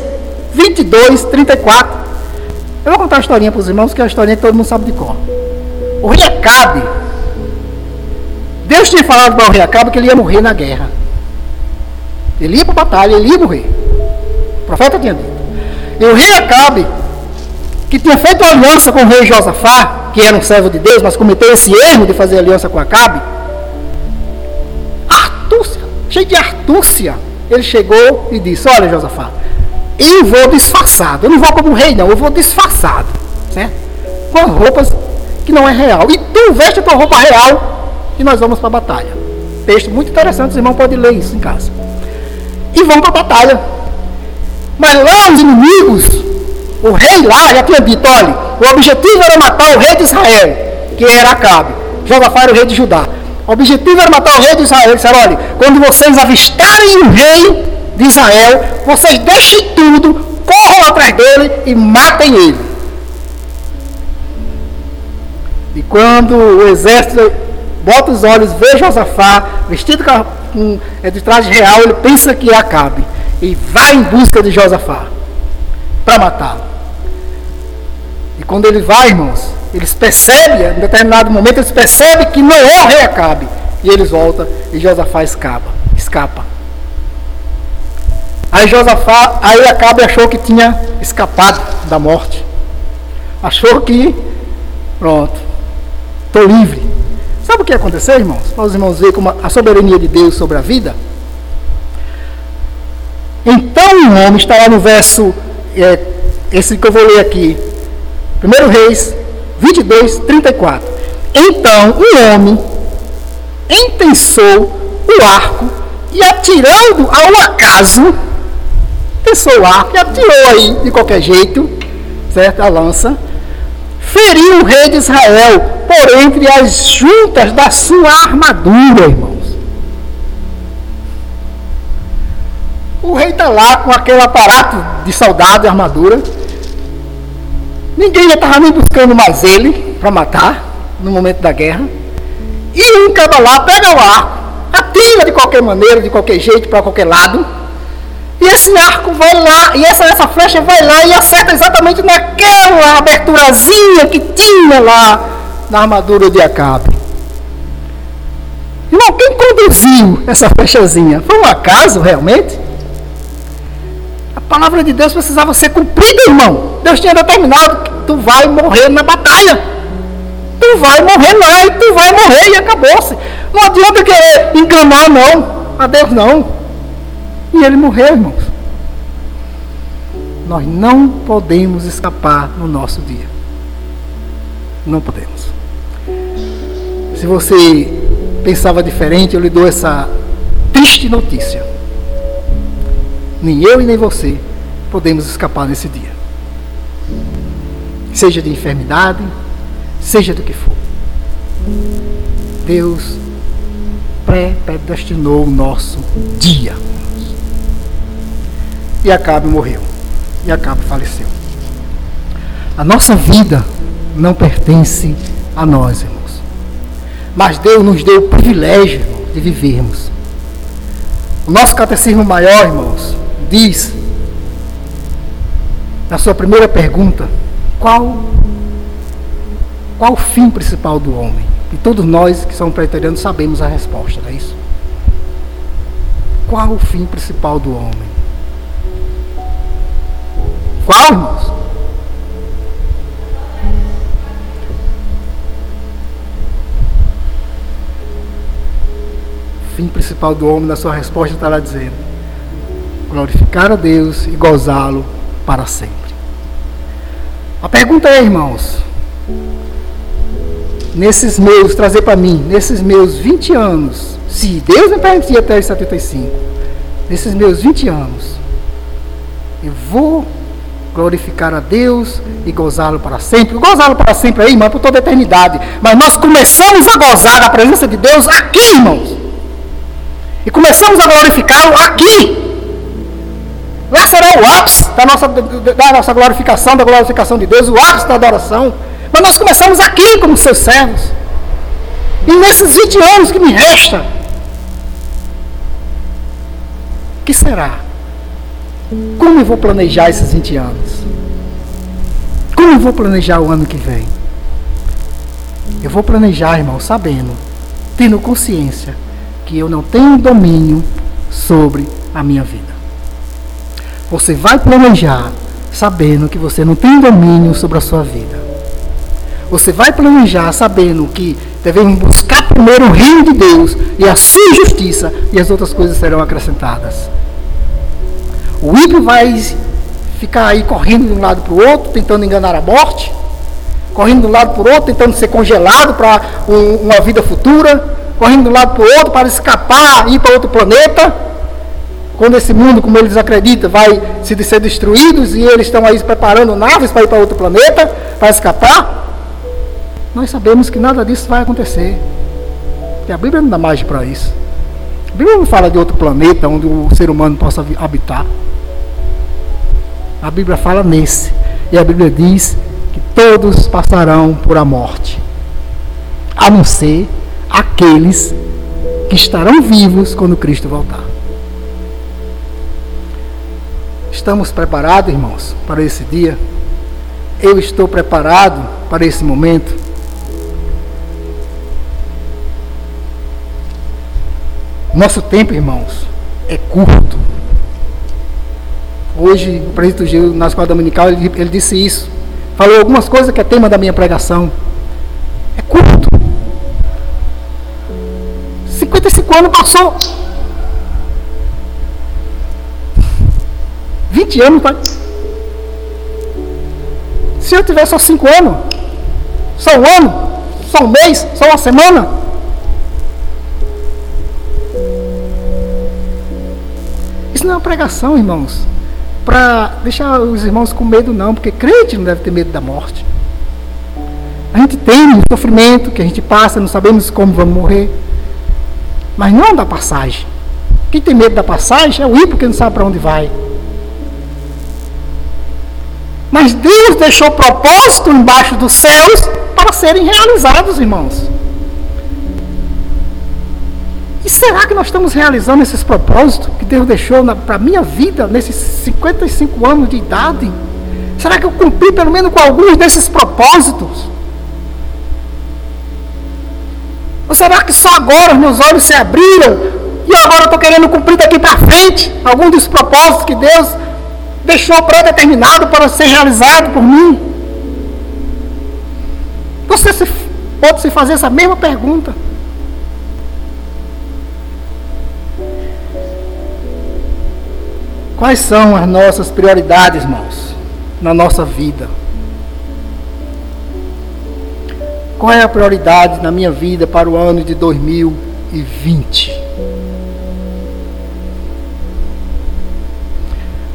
22, 0.54 1.22
34. 1.26 1.98
Eu 2.84 2.90
vou 2.90 2.98
contar 2.98 3.18
a 3.18 3.20
historinha 3.20 3.52
para 3.52 3.60
os 3.60 3.68
irmãos, 3.68 3.94
que 3.94 4.00
é 4.00 4.04
a 4.04 4.08
historinha 4.08 4.34
que 4.34 4.42
todo 4.42 4.56
mundo 4.56 4.66
sabe 4.66 4.86
de 4.86 4.92
cor. 4.92 5.14
O 6.02 6.08
rei 6.08 6.24
Acabe, 6.24 6.82
Deus 8.66 8.90
tinha 8.90 9.04
falado 9.04 9.36
para 9.36 9.48
o 9.48 9.52
rei 9.52 9.60
Acabe 9.60 9.92
que 9.92 9.98
ele 10.00 10.08
ia 10.08 10.16
morrer 10.16 10.40
na 10.40 10.52
guerra. 10.52 10.95
Ele 12.40 12.58
ia 12.58 12.64
para 12.64 12.72
a 12.72 12.84
batalha, 12.84 13.14
ele 13.14 13.28
ia 13.28 13.38
morrer. 13.38 13.64
O 14.62 14.66
profeta 14.66 14.98
tinha 14.98 15.14
dito. 15.14 15.36
E 15.98 16.04
o 16.04 16.14
rei 16.14 16.32
Acabe, 16.32 16.86
que 17.88 17.98
tinha 17.98 18.18
feito 18.18 18.44
aliança 18.44 18.92
com 18.92 19.00
o 19.00 19.08
rei 19.08 19.24
Josafá, 19.24 20.10
que 20.12 20.20
era 20.20 20.36
um 20.36 20.42
servo 20.42 20.68
de 20.68 20.78
Deus, 20.78 21.02
mas 21.02 21.16
cometeu 21.16 21.52
esse 21.52 21.72
erro 21.72 22.06
de 22.06 22.12
fazer 22.12 22.38
aliança 22.38 22.68
com 22.68 22.78
Acabe, 22.78 23.20
Artúcia, 25.08 25.80
cheio 26.10 26.26
de 26.26 26.34
artúcia, 26.34 27.14
ele 27.50 27.62
chegou 27.62 28.28
e 28.32 28.38
disse: 28.38 28.68
Olha, 28.68 28.88
Josafá, 28.88 29.30
eu 29.98 30.24
vou 30.24 30.48
disfarçado. 30.48 31.26
Eu 31.26 31.30
não 31.30 31.40
vou 31.40 31.52
como 31.52 31.72
rei, 31.72 31.94
não. 31.94 32.08
Eu 32.08 32.16
vou 32.16 32.30
disfarçado. 32.30 33.06
Certo? 33.52 33.72
Com 34.32 34.50
roupas 34.50 34.92
que 35.44 35.52
não 35.52 35.68
é 35.68 35.72
real. 35.72 36.10
E 36.10 36.18
tu 36.18 36.52
veste 36.52 36.80
a 36.80 36.82
tua 36.82 36.94
roupa 36.94 37.16
real 37.16 37.92
e 38.18 38.24
nós 38.24 38.40
vamos 38.40 38.58
para 38.58 38.66
a 38.66 38.70
batalha. 38.70 39.16
Texto 39.64 39.90
muito 39.90 40.10
interessante, 40.10 40.50
os 40.50 40.56
irmãos 40.56 40.76
podem 40.76 40.98
ler 40.98 41.12
isso 41.14 41.34
em 41.34 41.38
casa. 41.38 41.70
E 42.76 42.84
vão 42.84 43.00
para 43.00 43.08
a 43.08 43.22
batalha. 43.22 43.60
Mas 44.78 44.94
lá 44.94 45.32
os 45.32 45.40
inimigos, 45.40 46.04
o 46.82 46.92
rei 46.92 47.22
lá 47.26 47.54
já 47.54 47.62
tinha 47.62 47.80
dito, 47.80 48.06
olha, 48.06 48.36
o 48.60 48.74
objetivo 48.74 49.22
era 49.22 49.38
matar 49.38 49.76
o 49.76 49.78
rei 49.78 49.96
de 49.96 50.02
Israel, 50.02 50.56
que 50.96 51.04
era 51.04 51.30
Acabe. 51.30 51.72
Josafá 52.04 52.42
era 52.42 52.52
o 52.52 52.54
rei 52.54 52.66
de 52.66 52.74
Judá. 52.74 53.04
O 53.46 53.52
objetivo 53.52 53.98
era 53.98 54.10
matar 54.10 54.38
o 54.38 54.42
rei 54.42 54.56
de 54.56 54.62
Israel. 54.62 54.90
Ele 54.90 54.96
disse, 54.96 55.06
olha, 55.08 55.38
quando 55.58 55.84
vocês 55.84 56.18
avistarem 56.18 56.98
o 57.02 57.10
rei 57.10 57.64
de 57.96 58.04
Israel, 58.04 58.64
vocês 58.84 59.18
deixem 59.18 59.70
tudo, 59.70 60.14
corram 60.44 60.88
atrás 60.88 61.12
dele 61.12 61.50
e 61.64 61.74
matem 61.74 62.34
ele. 62.34 62.58
E 65.74 65.82
quando 65.82 66.34
o 66.34 66.68
exército 66.68 67.32
bota 67.82 68.10
os 68.10 68.24
olhos, 68.24 68.52
vê 68.54 68.76
Josafá 68.78 69.44
vestido 69.68 70.04
com 70.04 70.24
com, 70.56 70.80
é 71.02 71.10
de 71.10 71.20
traje 71.20 71.50
real, 71.50 71.82
ele 71.82 71.94
pensa 71.94 72.34
que 72.34 72.50
é 72.50 72.56
Acabe. 72.56 73.04
E 73.42 73.54
vai 73.54 73.94
em 73.94 74.02
busca 74.02 74.42
de 74.42 74.50
Josafá 74.50 75.04
para 76.02 76.18
matá-lo. 76.18 76.62
E 78.38 78.42
quando 78.42 78.64
ele 78.64 78.80
vai, 78.80 79.08
irmãos, 79.08 79.50
eles 79.74 79.92
percebem, 79.92 80.68
em 80.68 80.80
determinado 80.80 81.30
momento, 81.30 81.58
eles 81.58 81.70
percebem 81.70 82.30
que 82.30 82.40
não 82.40 82.56
é 82.56 82.84
o 82.84 82.86
rei 82.86 83.02
Acabe. 83.02 83.46
E 83.84 83.90
eles 83.90 84.10
voltam 84.10 84.46
e 84.72 84.78
Josafá 84.78 85.22
escapa. 85.22 85.70
escapa. 85.94 86.42
Aí 88.50 88.66
Josafá, 88.66 89.38
aí 89.42 89.66
Acabe 89.66 90.02
achou 90.02 90.26
que 90.28 90.38
tinha 90.38 90.80
escapado 91.02 91.60
da 91.90 91.98
morte. 91.98 92.42
Achou 93.42 93.82
que, 93.82 94.14
pronto, 94.98 95.38
estou 96.26 96.44
livre. 96.44 96.85
Sabe 97.46 97.62
o 97.62 97.64
que 97.64 97.72
aconteceu, 97.72 98.16
irmãos? 98.16 98.42
Para 98.54 98.64
os 98.64 98.74
irmãos 98.74 98.98
verem 98.98 99.14
como 99.14 99.28
a 99.30 99.48
soberania 99.48 99.98
de 99.98 100.08
Deus 100.08 100.34
sobre 100.34 100.58
a 100.58 100.60
vida. 100.60 100.96
Então 103.44 104.00
um 104.00 104.26
homem 104.26 104.36
está 104.36 104.56
lá 104.56 104.68
no 104.68 104.80
verso, 104.80 105.32
é, 105.76 106.00
esse 106.50 106.76
que 106.76 106.88
eu 106.88 106.90
vou 106.90 107.06
ler 107.06 107.20
aqui, 107.20 107.56
1 108.42 108.68
Reis 108.68 109.14
22, 109.60 110.18
34. 110.26 110.88
Então 111.32 111.94
um 112.00 112.34
homem 112.34 112.58
entensou 113.70 114.72
o 115.06 115.22
arco 115.22 115.70
e 116.12 116.22
atirando 116.24 117.08
ao 117.08 117.42
acaso, 117.44 118.12
tensou 119.22 119.60
o 119.60 119.64
arco 119.64 119.94
e 119.94 119.98
atirou 119.98 120.46
aí 120.48 120.76
de 120.82 120.90
qualquer 120.90 121.20
jeito, 121.22 121.70
certo? 122.34 122.60
A 122.60 122.68
lança, 122.68 123.16
feriu 124.06 124.60
o 124.60 124.64
rei 124.64 124.88
de 124.88 124.96
Israel 124.96 125.60
por 125.86 126.18
entre 126.20 126.48
as 126.48 126.86
juntas 126.86 127.52
da 127.52 127.70
sua 127.70 128.10
armadura, 128.10 129.04
irmãos. 129.08 129.56
O 133.02 133.14
rei 133.14 133.28
está 133.28 133.48
lá 133.48 133.78
com 133.78 133.92
aquele 133.92 134.20
aparato 134.20 134.76
de 135.04 135.12
soldado 135.12 135.66
e 135.66 135.68
armadura. 135.68 136.20
Ninguém 137.96 138.28
já 138.28 138.34
estava 138.34 138.58
nem 138.60 138.72
buscando 138.72 139.14
mais 139.14 139.42
ele 139.44 139.96
para 140.00 140.10
matar 140.10 140.64
no 141.00 141.10
momento 141.10 141.40
da 141.40 141.52
guerra. 141.52 141.84
E 142.74 142.98
um 142.98 143.12
cada 143.12 143.38
lá 143.38 143.60
pega 143.60 143.94
o 143.94 143.98
arco, 143.98 144.38
atira 144.72 145.24
de 145.24 145.32
qualquer 145.32 145.62
maneira, 145.62 146.00
de 146.00 146.10
qualquer 146.10 146.38
jeito, 146.38 146.68
para 146.68 146.82
qualquer 146.82 147.06
lado. 147.06 147.46
E 148.40 148.44
esse 148.44 148.76
arco 148.76 149.12
vai 149.12 149.32
lá, 149.32 149.76
e 149.76 149.84
essa, 149.84 150.04
essa 150.04 150.28
flecha 150.28 150.60
vai 150.60 150.82
lá 150.82 151.06
e 151.06 151.12
acerta 151.12 151.54
exatamente 151.54 152.02
naquela 152.02 152.98
aberturazinha 152.98 154.06
que 154.06 154.20
tinha 154.20 154.78
lá 154.80 155.24
na 155.70 155.80
armadura 155.80 156.30
de 156.30 156.40
Acabe. 156.40 156.94
Irmão, 158.92 159.12
quem 159.12 159.32
conduziu 159.32 160.22
essa 160.26 160.50
flechazinha? 160.50 161.22
Foi 161.26 161.38
um 161.38 161.44
acaso 161.44 162.00
realmente? 162.00 162.58
A 164.36 164.40
palavra 164.40 164.84
de 164.84 164.92
Deus 164.92 165.12
precisava 165.12 165.52
ser 165.54 165.70
cumprida, 165.70 166.22
irmão. 166.26 166.78
Deus 166.84 167.00
tinha 167.00 167.14
determinado 167.14 167.84
que 167.84 167.90
tu 168.06 168.16
vai 168.16 168.46
morrer 168.46 168.88
na 168.90 169.02
batalha. 169.02 169.60
Tu 170.60 170.78
vai 170.78 171.00
morrer 171.00 171.34
lá 171.34 171.64
e 171.66 171.70
tu 171.72 171.94
vai 171.94 172.12
morrer 172.12 172.50
e 172.50 172.56
acabou-se. 172.56 173.16
Não 173.52 173.64
adianta 173.64 174.04
querer 174.04 174.52
enganar, 174.54 175.08
não. 175.08 175.74
A 175.78 175.86
Deus 175.86 176.12
não. 176.12 176.46
E 177.52 177.64
ele 177.64 177.76
morreu, 177.76 178.08
irmãos. 178.08 178.42
Nós 180.48 180.66
não 180.66 181.08
podemos 181.08 181.84
escapar 181.84 182.50
no 182.58 182.68
nosso 182.68 183.00
dia. 183.00 183.26
Não 184.86 185.00
podemos. 185.00 185.48
Se 187.16 187.26
você 187.26 187.92
pensava 188.44 188.82
diferente, 188.82 189.34
eu 189.34 189.40
lhe 189.40 189.50
dou 189.50 189.66
essa 189.66 190.08
triste 190.72 191.08
notícia. 191.08 191.66
Nem 193.42 193.62
eu 193.62 193.80
e 193.80 193.84
nem 193.84 193.96
você 193.96 194.38
podemos 194.90 195.26
escapar 195.28 195.66
nesse 195.66 195.88
dia. 195.88 196.12
Seja 198.14 198.40
de 198.40 198.50
enfermidade, 198.50 199.22
seja 200.00 200.32
do 200.32 200.42
que 200.42 200.52
for. 200.52 200.72
Deus 202.66 203.16
predestinou 204.24 205.44
o 205.44 205.50
nosso 205.50 205.98
dia. 206.38 206.74
E 209.06 209.12
Acabe 209.12 209.46
morreu. 209.46 209.80
E 210.44 210.50
Acabe 210.50 210.82
faleceu. 210.82 211.28
A 212.76 212.82
nossa 212.82 213.14
vida 213.14 213.64
não 214.16 214.34
pertence 214.34 215.14
a 215.54 215.64
nós, 215.64 216.02
irmãos. 216.02 216.42
Mas 217.36 217.56
Deus 217.56 217.84
nos 217.84 218.02
deu 218.02 218.24
o 218.24 218.28
privilégio 218.28 219.00
de 219.32 219.40
vivermos. 219.40 220.10
O 221.46 221.52
nosso 221.52 221.76
catecismo 221.76 222.24
maior, 222.24 222.66
irmãos, 222.66 223.16
diz, 223.48 223.92
na 226.10 226.18
sua 226.18 226.34
primeira 226.34 226.66
pergunta, 226.66 227.28
qual 227.78 228.24
qual 229.98 230.14
o 230.14 230.16
fim 230.16 230.50
principal 230.50 230.98
do 230.98 231.16
homem? 231.16 231.46
E 231.72 231.76
todos 231.76 232.04
nós 232.04 232.44
que 232.44 232.56
somos 232.56 232.74
preterianos 232.74 233.20
sabemos 233.20 233.62
a 233.62 233.68
resposta, 233.68 234.20
não 234.20 234.30
é 234.30 234.32
isso? 234.32 234.54
Qual 236.48 236.72
o 236.72 236.78
fim 236.78 237.06
principal 237.06 237.60
do 237.60 237.72
homem? 237.72 238.05
Qual, 240.86 241.04
irmãos? 241.10 241.42
O 249.64 249.76
fim 249.76 249.88
principal 249.88 250.32
do 250.32 250.48
homem, 250.48 250.68
na 250.68 250.76
sua 250.76 250.94
resposta, 250.94 251.34
está 251.34 251.48
lá 251.48 251.58
dizendo: 251.58 251.92
glorificar 253.10 253.72
a 253.72 253.74
Deus 253.76 254.28
e 254.28 254.30
gozá-lo 254.30 255.04
para 255.44 255.66
sempre. 255.66 256.14
A 257.60 257.68
pergunta 257.68 258.08
é, 258.08 258.22
irmãos, 258.22 258.78
nesses 260.94 261.36
meus, 261.36 261.74
trazer 261.74 262.02
para 262.02 262.14
mim, 262.14 262.44
nesses 262.48 262.80
meus 262.80 263.16
20 263.16 263.54
anos, 263.54 264.16
se 264.28 264.62
Deus 264.64 264.92
me 264.92 264.98
permitir 264.98 265.36
até 265.36 265.58
os 265.58 265.66
75, 265.66 266.30
nesses 267.10 267.34
meus 267.34 267.60
20 267.60 267.88
anos, 267.88 268.36
eu 269.64 269.72
vou 269.90 270.24
glorificar 270.96 271.52
a 271.54 271.60
Deus 271.60 272.20
e 272.46 272.50
gozá-lo 272.50 272.98
para 272.98 273.20
sempre. 273.20 273.56
Gozá-lo 273.58 273.94
para 273.94 274.14
sempre 274.14 274.42
aí, 274.42 274.52
irmão, 274.52 274.70
por 274.70 274.80
toda 274.80 274.98
a 274.98 275.00
eternidade. 275.00 275.60
Mas 275.82 275.94
nós 275.96 276.16
começamos 276.16 276.88
a 276.88 276.96
gozar 276.96 277.38
da 277.38 277.50
presença 277.50 277.86
de 277.86 277.98
Deus 277.98 278.26
aqui, 278.26 278.72
irmãos. 278.74 279.16
E 280.46 280.50
começamos 280.50 280.98
a 280.98 281.06
glorificá-lo 281.06 281.76
aqui. 281.76 282.44
Lá 283.90 284.06
será 284.06 284.40
o 284.40 284.58
ápice 284.58 284.90
da 284.90 285.06
nossa, 285.06 285.28
da 285.28 285.92
nossa 285.92 286.12
glorificação, 286.12 286.76
da 286.76 286.82
glorificação 286.82 287.38
de 287.38 287.46
Deus, 287.46 287.68
o 287.68 287.76
ápice 287.76 288.08
da 288.08 288.14
adoração. 288.14 288.74
Mas 289.12 289.22
nós 289.22 289.38
começamos 289.38 289.78
aqui 289.78 290.18
como 290.18 290.36
seus 290.36 290.58
servos. 290.58 291.12
E 292.26 292.32
nesses 292.32 292.74
20 292.74 292.98
anos 293.16 293.30
que 293.30 293.38
me 293.38 293.52
resta, 293.52 294.04
que 297.24 297.34
será? 297.34 297.85
Como 298.88 299.40
eu 299.40 299.44
vou 299.44 299.56
planejar 299.56 300.08
esses 300.08 300.32
20 300.32 300.56
anos? 300.56 301.00
Como 302.54 302.72
eu 302.72 302.78
vou 302.78 302.92
planejar 302.92 303.40
o 303.40 303.50
ano 303.50 303.66
que 303.66 303.76
vem? 303.76 304.06
Eu 305.82 305.90
vou 305.90 306.02
planejar, 306.02 306.58
irmão, 306.58 306.78
sabendo, 306.78 307.32
tendo 307.96 308.18
consciência 308.20 308.94
que 309.44 309.58
eu 309.58 309.68
não 309.68 309.82
tenho 309.82 310.18
domínio 310.18 310.84
sobre 311.30 311.86
a 312.14 312.22
minha 312.22 312.44
vida. 312.44 312.74
Você 314.08 314.34
vai 314.34 314.58
planejar 314.58 315.32
sabendo 315.72 316.28
que 316.28 316.38
você 316.38 316.64
não 316.64 316.76
tem 316.76 317.00
domínio 317.00 317.54
sobre 317.54 317.78
a 317.78 317.80
sua 317.80 318.04
vida. 318.04 318.40
Você 319.50 319.72
vai 319.72 319.92
planejar 319.92 320.52
sabendo 320.52 321.06
que 321.08 321.36
devemos 321.62 321.98
buscar 321.98 322.48
primeiro 322.48 322.86
o 322.86 322.92
reino 322.92 323.24
de 323.24 323.32
Deus 323.32 323.76
e 323.98 324.04
a 324.04 324.14
sua 324.14 324.54
justiça, 324.54 325.12
e 325.32 325.40
as 325.40 325.50
outras 325.50 325.72
coisas 325.72 325.96
serão 325.96 326.20
acrescentadas. 326.20 327.08
O 328.62 328.76
ímpio 328.76 329.02
vai 329.02 329.34
ficar 330.18 330.46
aí 330.48 330.62
correndo 330.62 331.06
de 331.06 331.12
um 331.12 331.20
lado 331.20 331.42
para 331.42 331.52
o 331.52 331.68
outro, 331.68 331.92
tentando 331.92 332.24
enganar 332.24 332.54
a 332.54 332.60
morte, 332.60 333.12
correndo 333.92 334.22
de 334.22 334.26
um 334.26 334.30
lado 334.30 334.54
para 334.54 334.62
o 334.62 334.74
outro, 334.74 334.94
tentando 334.94 335.16
ser 335.16 335.28
congelado 335.28 335.94
para 335.94 336.20
um, 336.48 336.76
uma 336.76 337.00
vida 337.00 337.22
futura, 337.22 337.96
correndo 338.18 338.44
de 338.44 338.48
um 338.48 338.52
lado 338.52 338.74
para 338.74 338.84
o 338.84 338.88
outro 338.88 339.10
para 339.10 339.28
escapar, 339.28 340.08
ir 340.08 340.18
para 340.18 340.32
outro 340.32 340.48
planeta. 340.48 341.14
Quando 342.16 342.36
esse 342.36 342.54
mundo, 342.54 342.80
como 342.80 342.96
eles 342.96 343.16
acreditam, 343.16 343.68
vai 343.68 344.00
se 344.22 344.42
ser 344.42 344.58
destruídos 344.58 345.34
e 345.34 345.42
eles 345.42 345.66
estão 345.66 345.84
aí 345.84 346.02
preparando 346.02 346.56
naves 346.56 346.90
para 346.90 347.02
ir 347.02 347.08
para 347.08 347.18
outro 347.18 347.36
planeta, 347.36 347.86
para 348.18 348.30
escapar, 348.30 349.06
nós 350.14 350.30
sabemos 350.30 350.70
que 350.70 350.78
nada 350.78 351.04
disso 351.04 351.28
vai 351.28 351.42
acontecer. 351.42 351.94
E 353.06 353.12
a 353.12 353.18
Bíblia 353.18 353.42
não 353.42 353.50
dá 353.50 353.58
margem 353.58 353.84
para 353.84 354.02
isso. 354.02 354.32
A 355.16 355.18
Bíblia 355.18 355.38
não 355.38 355.46
fala 355.46 355.70
de 355.70 355.78
outro 355.78 355.96
planeta 355.96 356.46
onde 356.46 356.66
o 356.66 356.94
ser 356.94 357.08
humano 357.08 357.38
possa 357.38 357.64
habitar. 357.78 358.26
A 360.20 360.30
Bíblia 360.30 360.58
fala 360.58 360.84
nesse. 360.84 361.32
E 361.72 361.78
a 361.78 361.82
Bíblia 361.82 362.10
diz 362.10 362.54
que 362.92 363.00
todos 363.14 363.66
passarão 363.66 364.34
por 364.34 364.58
a 364.58 364.64
morte, 364.64 365.18
a 366.36 366.50
não 366.50 366.62
ser 366.62 367.08
aqueles 367.48 368.34
que 369.08 369.16
estarão 369.16 369.62
vivos 369.62 370.14
quando 370.14 370.36
Cristo 370.36 370.68
voltar. 370.68 371.00
Estamos 374.12 374.52
preparados, 374.52 375.10
irmãos, 375.10 375.56
para 375.66 375.82
esse 375.82 376.04
dia? 376.04 376.36
Eu 377.40 377.58
estou 377.58 377.88
preparado 377.88 378.68
para 378.90 379.06
esse 379.06 379.24
momento? 379.24 379.85
Nosso 384.96 385.20
tempo, 385.20 385.52
irmãos, 385.52 386.06
é 386.48 386.56
curto. 386.56 387.18
Hoje, 389.14 389.62
o 389.66 389.74
presidente 389.74 390.10
Gil, 390.10 390.32
na 390.32 390.46
escola 390.46 390.66
dominical, 390.66 391.10
ele, 391.10 391.30
ele 391.36 391.50
disse 391.50 391.76
isso. 391.76 392.08
Falou 392.56 392.78
algumas 392.78 393.06
coisas 393.06 393.30
que 393.30 393.38
é 393.38 393.44
tema 393.44 393.68
da 393.68 393.76
minha 393.76 393.92
pregação. 393.92 394.50
É 395.54 395.60
curto. 395.60 396.08
55 398.70 399.36
anos 399.36 399.58
passou. 399.58 399.94
20 404.12 404.40
anos, 404.40 404.62
pai. 404.62 404.76
Se 407.38 407.54
eu 407.54 407.62
tiver 407.62 407.84
só 407.84 407.98
5 407.98 408.26
anos, 408.26 408.56
só 409.58 409.78
um 409.78 409.84
ano, 409.84 410.42
só 410.70 410.84
um 410.84 410.88
mês, 410.88 411.26
só 411.34 411.44
uma 411.44 411.58
semana. 411.58 412.25
Isso 417.36 417.46
não 417.46 417.52
é 417.52 417.56
uma 417.56 417.60
pregação, 417.60 418.16
irmãos, 418.16 418.62
para 419.22 419.74
deixar 419.84 420.18
os 420.20 420.42
irmãos 420.42 420.72
com 420.72 420.86
medo, 420.86 421.12
não, 421.12 421.34
porque 421.34 421.52
crente 421.52 421.94
não 421.94 422.04
deve 422.04 422.22
ter 422.22 422.30
medo 422.30 422.50
da 422.50 422.62
morte. 422.62 423.04
A 424.54 424.58
gente 424.60 424.78
tem 424.78 425.12
um 425.12 425.20
sofrimento 425.30 425.90
que 425.90 426.00
a 426.00 426.04
gente 426.06 426.22
passa, 426.22 426.58
não 426.58 426.66
sabemos 426.66 427.10
como 427.10 427.34
vamos 427.34 427.54
morrer, 427.54 427.90
mas 429.18 429.34
não 429.34 429.54
da 429.54 429.66
passagem. 429.66 430.26
Quem 430.90 430.98
tem 430.98 431.12
medo 431.12 431.34
da 431.34 431.44
passagem 431.44 432.02
é 432.02 432.08
o 432.08 432.16
ir 432.16 432.26
porque 432.26 432.46
não 432.46 432.54
sabe 432.54 432.72
para 432.72 432.86
onde 432.86 432.98
vai. 432.98 433.30
Mas 436.30 436.54
Deus 436.54 436.96
deixou 436.96 437.30
propósito 437.32 438.08
embaixo 438.08 438.54
dos 438.54 438.72
céus 438.72 439.28
para 439.54 439.74
serem 439.74 440.06
realizados, 440.06 440.78
irmãos. 440.78 441.35
E 444.26 444.28
será 444.28 444.66
que 444.66 444.74
nós 444.74 444.88
estamos 444.88 445.12
realizando 445.12 445.62
esses 445.62 445.84
propósitos 445.84 446.50
que 446.58 446.64
Deus 446.64 446.84
deixou 446.84 447.24
para 447.36 447.54
a 447.54 447.58
minha 447.58 447.80
vida 447.82 448.26
nesses 448.26 448.56
55 448.56 449.64
anos 449.64 449.88
de 449.88 449.98
idade? 449.98 450.50
Será 451.16 451.38
que 451.38 451.46
eu 451.46 451.52
cumpri 451.52 451.92
pelo 451.92 452.10
menos 452.10 452.32
com 452.32 452.40
alguns 452.40 452.76
desses 452.76 453.08
propósitos? 453.08 454.08
Ou 457.28 457.36
será 457.36 457.62
que 457.62 457.72
só 457.72 457.88
agora 457.94 458.34
meus 458.34 458.58
olhos 458.58 458.82
se 458.82 458.92
abriram 458.94 459.60
e 460.08 460.16
agora 460.16 460.40
eu 460.40 460.44
estou 460.46 460.58
querendo 460.58 460.88
cumprir 460.88 461.16
daqui 461.16 461.38
para 461.38 461.58
frente 461.58 462.12
alguns 462.24 462.50
dos 462.50 462.66
propósitos 462.66 463.26
que 463.26 463.34
Deus 463.36 463.68
deixou 464.44 464.82
pré-determinado 464.82 465.68
para 465.68 465.88
ser 465.88 466.06
realizado 466.06 466.72
por 466.72 466.82
mim? 466.82 467.16
Você 469.68 469.92
se, 469.92 470.04
pode 470.60 470.80
se 470.80 470.90
fazer 470.90 471.12
essa 471.12 471.30
mesma 471.30 471.56
pergunta. 471.56 472.12
Quais 478.16 478.38
são 478.38 478.74
as 478.74 478.88
nossas 478.88 479.30
prioridades, 479.30 480.02
irmãos, 480.02 480.54
na 481.02 481.12
nossa 481.12 481.44
vida? 481.44 481.86
Qual 485.18 485.30
é 485.30 485.42
a 485.42 485.48
prioridade 485.48 486.22
na 486.22 486.30
minha 486.30 486.50
vida 486.50 486.86
para 486.86 487.10
o 487.10 487.16
ano 487.16 487.44
de 487.44 487.54
2020? 487.54 489.32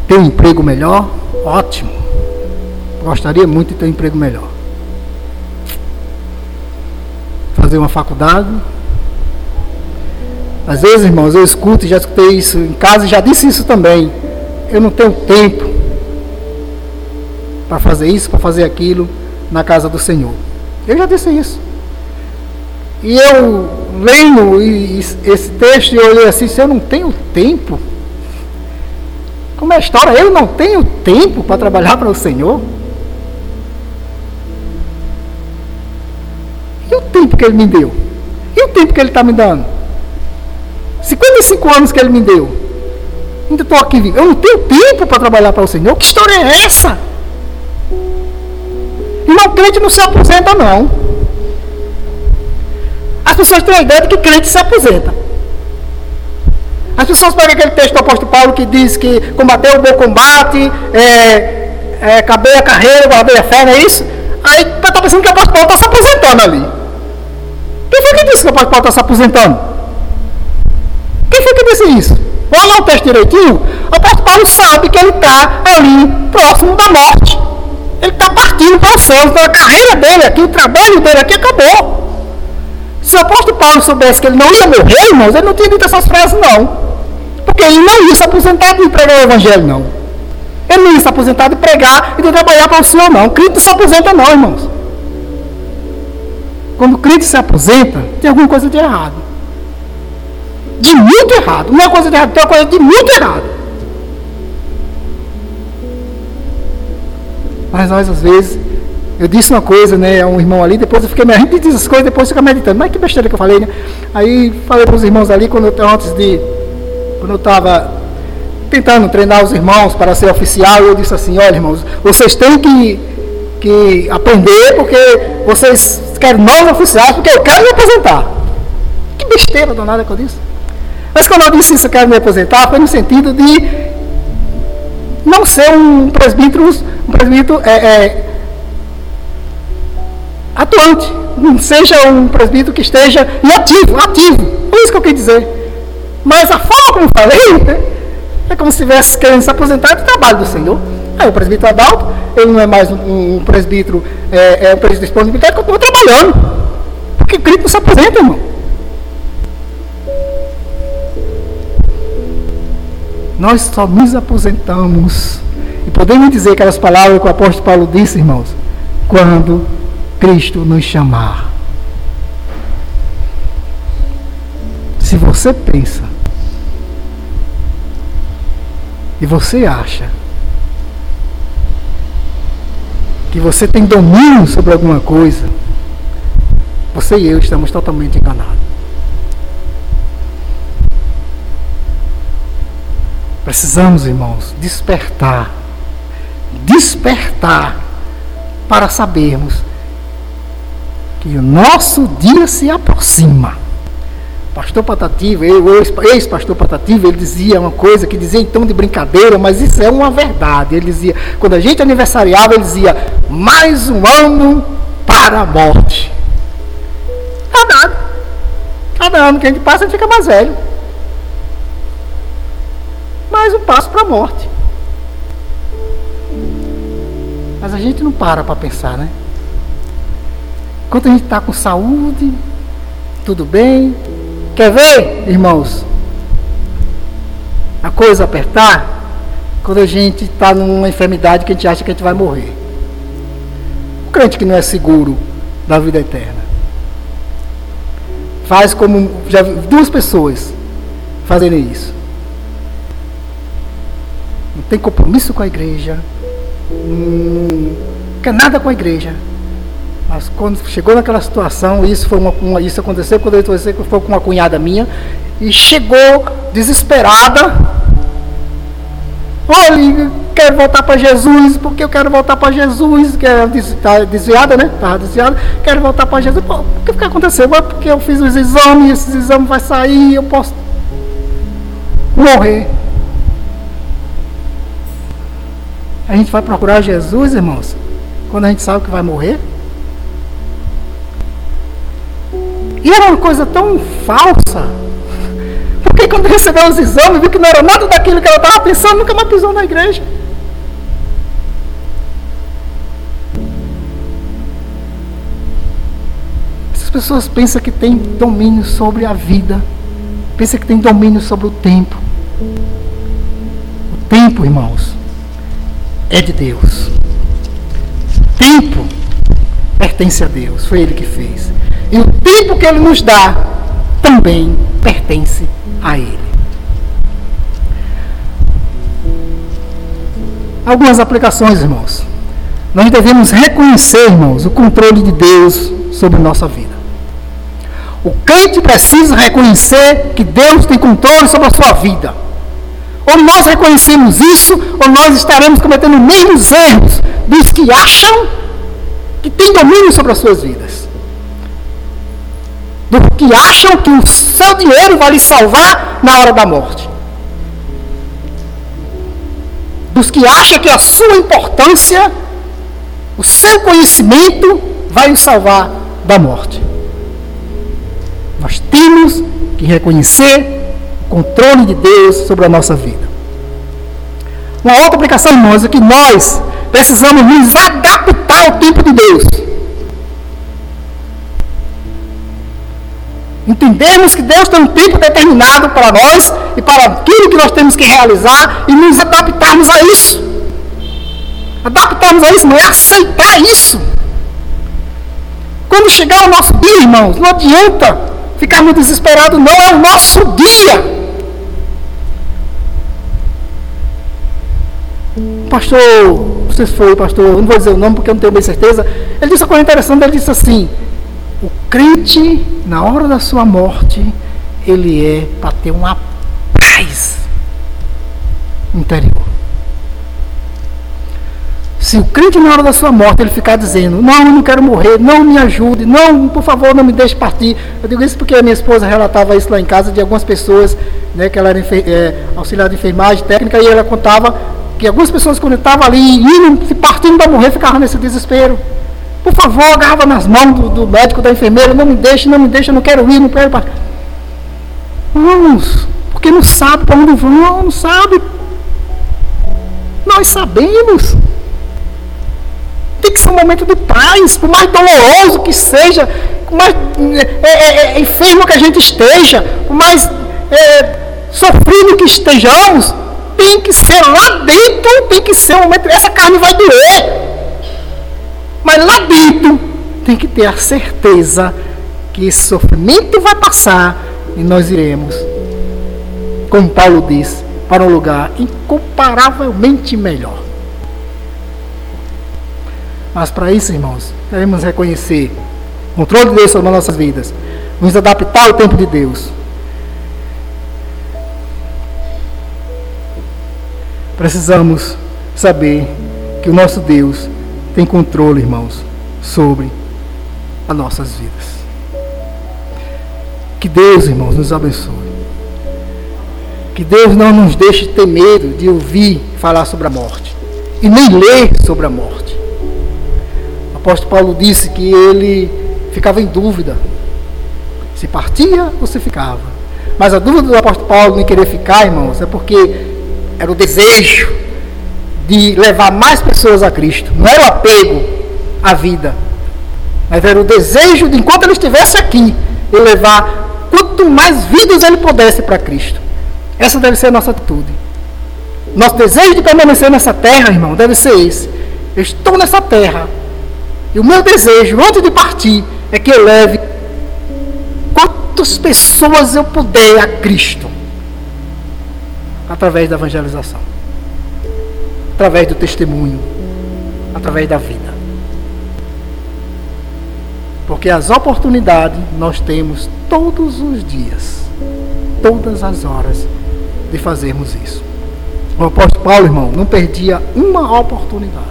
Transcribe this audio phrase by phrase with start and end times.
[0.08, 1.10] Ter um emprego melhor?
[1.46, 1.92] Ótimo.
[3.04, 4.50] Gostaria muito de ter um emprego melhor.
[7.56, 8.50] Fazer uma faculdade?
[10.68, 14.12] Às vezes, irmãos, eu escuto, já escutei isso em casa e já disse isso também.
[14.72, 15.70] Eu não tenho tempo
[17.68, 19.08] para fazer isso, para fazer aquilo
[19.52, 20.34] na casa do Senhor.
[20.88, 21.60] Eu já disse isso.
[23.04, 23.70] E eu
[24.02, 27.80] lendo esse texto e olhei assim, se eu não tenho tempo,
[29.58, 30.12] como é a história?
[30.18, 32.62] Eu não tenho tempo para trabalhar para o Senhor.
[36.90, 37.92] E o tempo que Ele me deu?
[38.56, 39.66] E o tempo que Ele está me dando?
[41.02, 42.61] 55 anos que Ele me deu.
[43.52, 45.94] Ainda estou aqui Eu não tenho tempo para trabalhar para o Senhor.
[45.98, 46.98] Que história é essa?
[49.28, 50.90] Irmão, crente não se aposenta, não.
[53.26, 55.14] As pessoas têm a ideia de que crente se aposenta.
[56.98, 60.72] As pessoas pegam aquele texto do apóstolo Paulo que diz que combateu o bom combate,
[60.94, 64.06] é, é, acabei a carreira, guardei a fé, não é isso?
[64.44, 66.66] Aí está pensando que o apóstolo Paulo está se aposentando ali.
[67.90, 69.60] Quem foi que disse que o apóstolo Paulo está se aposentando?
[71.30, 72.31] Quem foi que disse isso?
[72.52, 73.62] Vamos lá o texto direitinho.
[73.90, 77.40] O apóstolo Paulo sabe que ele está ali, próximo da morte.
[78.02, 79.24] Ele está partindo para o céu.
[79.26, 82.02] Então a carreira dele aqui, o trabalho dele aqui acabou.
[83.02, 85.86] Se o apóstolo Paulo soubesse que ele não ia morrer, irmãos, ele não tinha dito
[85.86, 86.78] essas frases, não.
[87.46, 89.86] Porque ele não ia se aposentar de pregar o evangelho, não.
[90.70, 93.26] Ele não ia se aposentar de pregar e de trabalhar para o Senhor, não.
[93.28, 94.70] O crente não se aposenta, não, irmãos.
[96.78, 99.31] Quando o crente se aposenta, tem alguma coisa de errado.
[100.82, 101.72] De muito errado.
[101.80, 103.44] É coisa de errado, tem uma coisa de muito errado.
[107.72, 108.60] Mas nós, às vezes,
[109.20, 111.76] eu disse uma coisa, né, a um irmão ali, depois eu fiquei, a gente diz
[111.76, 112.78] as coisas, depois fica meditando.
[112.78, 113.68] Mas que besteira que eu falei, né?
[114.14, 116.40] Aí falei para os irmãos ali, quando eu, antes de
[117.20, 118.02] quando eu estava
[118.70, 123.00] tentando treinar os irmãos para ser oficial, eu disse assim, olha irmãos, vocês têm que,
[123.60, 124.98] que aprender porque
[125.46, 128.28] vocês querem novos oficiais, porque eu quero me aposentar.
[129.18, 130.51] Que besteira danada que eu disse.
[131.14, 133.92] Mas quando eu disse isso, eu quero me aposentar, foi no sentido de
[135.26, 136.70] não ser um presbítero,
[137.08, 138.26] um presbítero é, é,
[140.56, 143.22] atuante, não seja um presbítero que esteja
[143.56, 144.62] ativo, ativo.
[144.72, 145.48] É isso que eu quis dizer.
[146.24, 147.82] Mas a forma como falei, né,
[148.50, 150.80] é como se estivesse querendo se aposentar do trabalho do Senhor.
[151.20, 154.94] Aí o presbítero Adalto, ele não é mais um, um presbítero, é, é um presbítero
[154.94, 156.34] de disponibilidade, continua trabalhando.
[157.18, 158.40] Porque Cristo não se aposenta, irmão.
[163.42, 165.40] Nós só nos aposentamos.
[165.88, 168.56] E podemos dizer aquelas palavras que o apóstolo Paulo disse, irmãos,
[169.08, 169.66] quando
[170.20, 171.50] Cristo nos chamar.
[175.00, 176.04] Se você pensa
[179.20, 180.08] e você acha
[183.32, 185.50] que você tem domínio sobre alguma coisa,
[186.94, 188.61] você e eu estamos totalmente enganados.
[193.52, 195.52] Precisamos, irmãos, despertar.
[196.64, 197.76] Despertar
[198.70, 199.56] para sabermos
[201.20, 203.58] que o nosso dia se aproxima.
[204.56, 209.84] Pastor Patativo, ex-pastor Patativo, ele dizia uma coisa que dizia então de brincadeira, mas isso
[209.84, 210.74] é uma verdade.
[210.78, 212.96] Ele dizia, quando a gente aniversariava, ele dizia,
[213.30, 214.66] mais um ano
[215.06, 216.10] para a morte.
[217.54, 217.96] Verdade.
[218.98, 220.71] Cada ano que a gente passa, a gente fica mais velho.
[223.32, 224.50] Mais um passo para a morte.
[227.60, 229.10] Mas a gente não para para pensar, né?
[230.88, 232.34] Enquanto a gente está com saúde,
[233.24, 233.96] tudo bem,
[234.56, 235.86] Quer ver, irmãos?
[237.82, 239.02] A coisa apertar
[239.64, 242.54] quando a gente está numa enfermidade que a gente acha que a gente vai morrer.
[244.08, 245.18] O crente que não é seguro
[245.68, 246.42] da vida eterna.
[248.46, 250.54] Faz como já duas pessoas
[251.26, 251.94] fazerem isso.
[254.72, 256.00] Tem compromisso com a igreja.
[256.72, 257.76] Não
[258.24, 259.14] quer nada com a igreja.
[260.08, 264.08] Mas quando chegou naquela situação, isso foi uma, uma isso aconteceu quando eu foi com
[264.08, 264.88] uma cunhada minha
[265.42, 267.54] e chegou desesperada.
[269.46, 273.26] Olha, quero voltar para Jesus, porque eu quero voltar para Jesus, que
[273.58, 274.72] está desviada, né?
[274.74, 276.46] Estava desviada, quero voltar para Jesus.
[276.46, 277.54] Pô, o que, que aconteceu?
[277.54, 280.54] É porque eu fiz os exames, esses exames vão sair, eu posso
[282.16, 282.70] morrer.
[286.12, 287.74] A gente vai procurar Jesus, irmãos,
[288.30, 289.40] quando a gente sabe que vai morrer.
[292.84, 294.68] E era uma coisa tão falsa.
[295.82, 298.98] Porque quando recebeu os exames, viu que não era nada daquilo que ela estava pensando,
[298.98, 300.04] nunca mais pisou na igreja.
[306.74, 309.64] Essas pessoas pensam que tem domínio sobre a vida,
[310.36, 311.96] pensam que tem domínio sobre o tempo.
[313.94, 315.00] O tempo, irmãos,
[316.12, 316.92] é de Deus.
[318.38, 318.86] Tempo
[319.78, 321.52] pertence a Deus, foi Ele que fez.
[321.92, 323.36] E o tempo que Ele nos dá
[324.02, 325.48] também pertence
[325.82, 326.20] a Ele.
[330.66, 332.04] Algumas aplicações, irmãos.
[332.74, 336.72] Nós devemos reconhecer, irmãos, o controle de Deus sobre nossa vida.
[338.04, 342.14] O crente precisa reconhecer que Deus tem controle sobre a sua vida.
[343.06, 348.28] Ou nós reconhecemos isso, ou nós estaremos cometendo os mesmos erros dos que acham
[349.22, 350.82] que têm domínio sobre as suas vidas
[352.92, 356.90] do que acham que o seu dinheiro vai lhe salvar na hora da morte.
[359.94, 362.12] Dos que acham que a sua importância,
[363.18, 365.72] o seu conhecimento vai lhe salvar
[366.04, 366.62] da morte.
[368.42, 369.24] Nós temos
[369.58, 370.61] que reconhecer o
[371.12, 373.12] controle de Deus sobre a nossa vida.
[374.64, 376.42] Uma outra aplicação, irmãos, é que nós
[376.72, 379.24] precisamos nos adaptar ao tempo de Deus.
[383.46, 387.76] Entendemos que Deus tem um tempo determinado para nós e para aquilo que nós temos
[387.76, 390.24] que realizar e nos adaptarmos a isso.
[391.66, 393.82] Adaptarmos a isso não é aceitar isso.
[395.68, 397.98] Quando chegar o nosso dia, irmãos, não adianta
[398.38, 401.01] ficarmos desesperados, não é o nosso dia.
[405.50, 405.80] Pastor,
[406.48, 408.86] você foi, pastor, não vou dizer o nome porque eu não tenho bem certeza.
[409.22, 410.70] Ele disse uma coisa interessante, ele disse assim:
[411.44, 414.06] o crente, na hora da sua morte,
[414.66, 415.98] ele é para ter uma
[416.54, 417.18] paz
[418.74, 419.32] interior.
[421.78, 425.00] Se o crente, na hora da sua morte, ele ficar dizendo: Não, não quero morrer,
[425.00, 427.58] não me ajude, não, por favor, não me deixe partir.
[427.82, 430.78] Eu digo isso porque a minha esposa relatava isso lá em casa de algumas pessoas,
[431.16, 434.36] né, que ela era é, auxiliar de enfermagem técnica, e ela contava
[434.82, 438.58] que algumas pessoas, quando estavam ali, indo, se partindo para morrer, ficavam nesse desespero.
[439.24, 442.48] Por favor, agarrava nas mãos do, do, médico, da enfermeira, não me deixe, não me
[442.48, 443.64] deixe, não quero ir, não quero ir.
[445.14, 448.20] Vamos, porque não sabe para onde vão, não sabe.
[450.04, 451.16] Nós sabemos.
[453.00, 456.10] Tem que ser um momento de paz, por mais doloroso que seja,
[456.50, 456.76] por mais
[457.44, 460.10] é, é, é, enfermo que a gente esteja, por mais
[460.50, 461.00] é,
[461.32, 462.96] sofrido que estejamos,
[463.42, 465.90] tem que ser lá dentro, tem que ser um momento.
[465.90, 467.32] Essa carne vai doer.
[468.64, 469.60] Mas lá dentro
[470.06, 471.52] tem que ter a certeza
[472.14, 473.98] que esse sofrimento vai passar
[474.38, 475.16] e nós iremos,
[476.52, 480.38] como Paulo disse, para um lugar incomparavelmente melhor.
[483.16, 485.32] Mas para isso, irmãos, devemos reconhecer
[485.94, 487.34] o controle de Deus sobre as nossas vidas,
[487.82, 489.30] nos adaptar ao tempo de Deus.
[494.22, 494.96] Precisamos
[495.36, 495.88] saber
[496.44, 497.28] que o nosso Deus
[497.74, 498.80] tem controle, irmãos,
[499.20, 499.68] sobre
[500.68, 501.56] as nossas vidas.
[503.60, 504.94] Que Deus, irmãos, nos abençoe.
[506.76, 510.36] Que Deus não nos deixe ter medo de ouvir falar sobre a morte
[510.84, 512.38] e nem ler sobre a morte.
[513.74, 515.50] O apóstolo Paulo disse que ele
[515.94, 516.78] ficava em dúvida
[517.96, 519.42] se partia ou se ficava.
[519.98, 522.91] Mas a dúvida do apóstolo Paulo em querer ficar, irmãos, é porque
[523.42, 524.32] era o desejo
[525.28, 527.12] de levar mais pessoas a Cristo.
[527.16, 528.04] Não era o apego
[528.62, 529.16] à vida,
[530.08, 532.36] mas era o desejo de, enquanto ele estivesse aqui,
[532.72, 536.00] ele levar quanto mais vidas ele pudesse para Cristo.
[536.60, 537.66] Essa deve ser a nossa atitude.
[538.76, 541.50] Nosso desejo de permanecer nessa terra, irmão, deve ser esse.
[541.96, 543.08] Eu estou nessa terra.
[543.96, 546.60] E o meu desejo, antes de partir, é que eu leve
[547.92, 550.71] quantas pessoas eu puder a Cristo
[552.52, 553.60] através da evangelização,
[555.14, 556.20] através do testemunho,
[557.16, 557.94] através da vida.
[560.68, 564.42] Porque as oportunidades nós temos todos os dias,
[565.22, 566.28] todas as horas
[566.92, 567.82] de fazermos isso.
[568.60, 571.46] O apóstolo Paulo, irmão, não perdia uma oportunidade.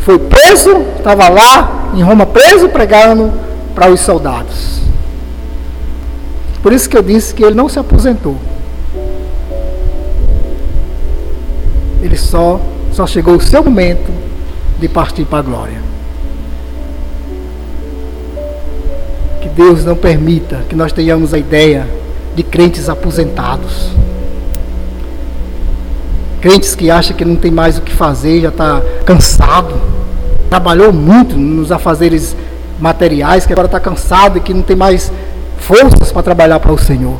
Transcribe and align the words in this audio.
Foi 0.00 0.18
preso, 0.18 0.70
estava 0.96 1.28
lá 1.28 1.90
em 1.94 2.02
Roma 2.02 2.24
preso, 2.24 2.68
pregando 2.68 3.32
para 3.74 3.90
os 3.90 4.00
soldados. 4.00 4.80
Por 6.62 6.72
isso 6.72 6.88
que 6.88 6.96
eu 6.96 7.02
disse 7.02 7.34
que 7.34 7.44
ele 7.44 7.56
não 7.56 7.68
se 7.68 7.80
aposentou. 7.80 8.36
Ele 12.02 12.16
só, 12.16 12.60
só 12.92 13.06
chegou 13.06 13.36
o 13.36 13.40
seu 13.40 13.62
momento 13.62 14.10
de 14.80 14.88
partir 14.88 15.24
para 15.24 15.38
a 15.38 15.42
glória. 15.42 15.80
Que 19.40 19.48
Deus 19.48 19.84
não 19.84 19.96
permita 19.96 20.64
que 20.68 20.74
nós 20.74 20.92
tenhamos 20.92 21.32
a 21.32 21.38
ideia 21.38 21.86
de 22.34 22.42
crentes 22.42 22.88
aposentados. 22.88 23.90
Crentes 26.40 26.74
que 26.74 26.90
acham 26.90 27.16
que 27.16 27.24
não 27.24 27.36
tem 27.36 27.52
mais 27.52 27.78
o 27.78 27.82
que 27.82 27.92
fazer, 27.92 28.40
já 28.40 28.48
está 28.48 28.82
cansado. 29.04 29.80
Trabalhou 30.50 30.92
muito 30.92 31.36
nos 31.36 31.70
afazeres 31.70 32.34
materiais, 32.80 33.46
que 33.46 33.52
agora 33.52 33.66
está 33.66 33.78
cansado 33.78 34.38
e 34.38 34.40
que 34.40 34.52
não 34.52 34.62
tem 34.62 34.74
mais 34.74 35.12
forças 35.58 36.10
para 36.10 36.22
trabalhar 36.22 36.58
para 36.58 36.72
o 36.72 36.78
Senhor. 36.78 37.16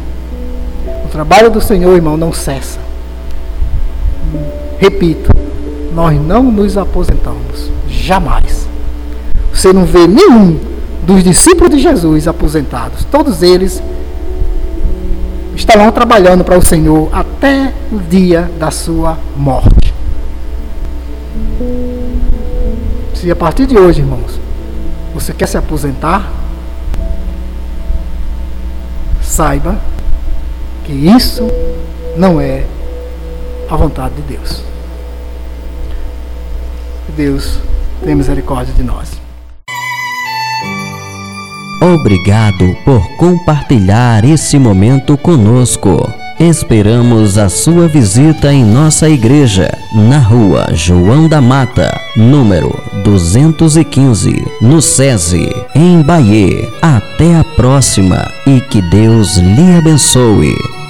O 1.04 1.08
trabalho 1.08 1.50
do 1.50 1.60
Senhor, 1.60 1.94
irmão, 1.94 2.16
não 2.16 2.32
cessa. 2.32 2.80
Repito, 4.82 5.30
nós 5.94 6.20
não 6.20 6.42
nos 6.42 6.76
aposentamos. 6.76 7.70
Jamais. 7.88 8.66
Você 9.54 9.72
não 9.72 9.84
vê 9.84 10.08
nenhum 10.08 10.58
dos 11.04 11.22
discípulos 11.22 11.70
de 11.70 11.78
Jesus 11.80 12.26
aposentados. 12.26 13.04
Todos 13.04 13.44
eles 13.44 13.80
estarão 15.54 15.92
trabalhando 15.92 16.42
para 16.42 16.58
o 16.58 16.62
Senhor 16.62 17.08
até 17.12 17.72
o 17.92 17.98
dia 18.00 18.50
da 18.58 18.72
sua 18.72 19.16
morte. 19.36 19.94
Se 23.14 23.30
a 23.30 23.36
partir 23.36 23.68
de 23.68 23.78
hoje, 23.78 24.00
irmãos, 24.00 24.40
você 25.14 25.32
quer 25.32 25.46
se 25.46 25.56
aposentar, 25.56 26.28
saiba 29.22 29.78
que 30.82 30.92
isso 30.92 31.48
não 32.16 32.40
é 32.40 32.64
a 33.70 33.76
vontade 33.76 34.16
de 34.16 34.22
Deus. 34.22 34.71
Deus 37.16 37.58
tenha 38.02 38.16
misericórdia 38.16 38.72
de 38.74 38.82
nós. 38.82 39.20
Obrigado 41.82 42.76
por 42.84 43.00
compartilhar 43.16 44.24
esse 44.24 44.58
momento 44.58 45.16
conosco. 45.16 46.08
Esperamos 46.38 47.38
a 47.38 47.48
sua 47.48 47.86
visita 47.86 48.52
em 48.52 48.64
nossa 48.64 49.08
igreja, 49.08 49.70
na 49.94 50.18
rua 50.18 50.66
João 50.72 51.28
da 51.28 51.40
Mata, 51.40 52.00
número 52.16 52.72
215, 53.04 54.44
no 54.60 54.80
SESI, 54.80 55.48
em 55.74 56.02
Bahia. 56.02 56.68
Até 56.80 57.36
a 57.36 57.44
próxima 57.44 58.28
e 58.46 58.60
que 58.60 58.80
Deus 58.82 59.36
lhe 59.36 59.76
abençoe. 59.76 60.81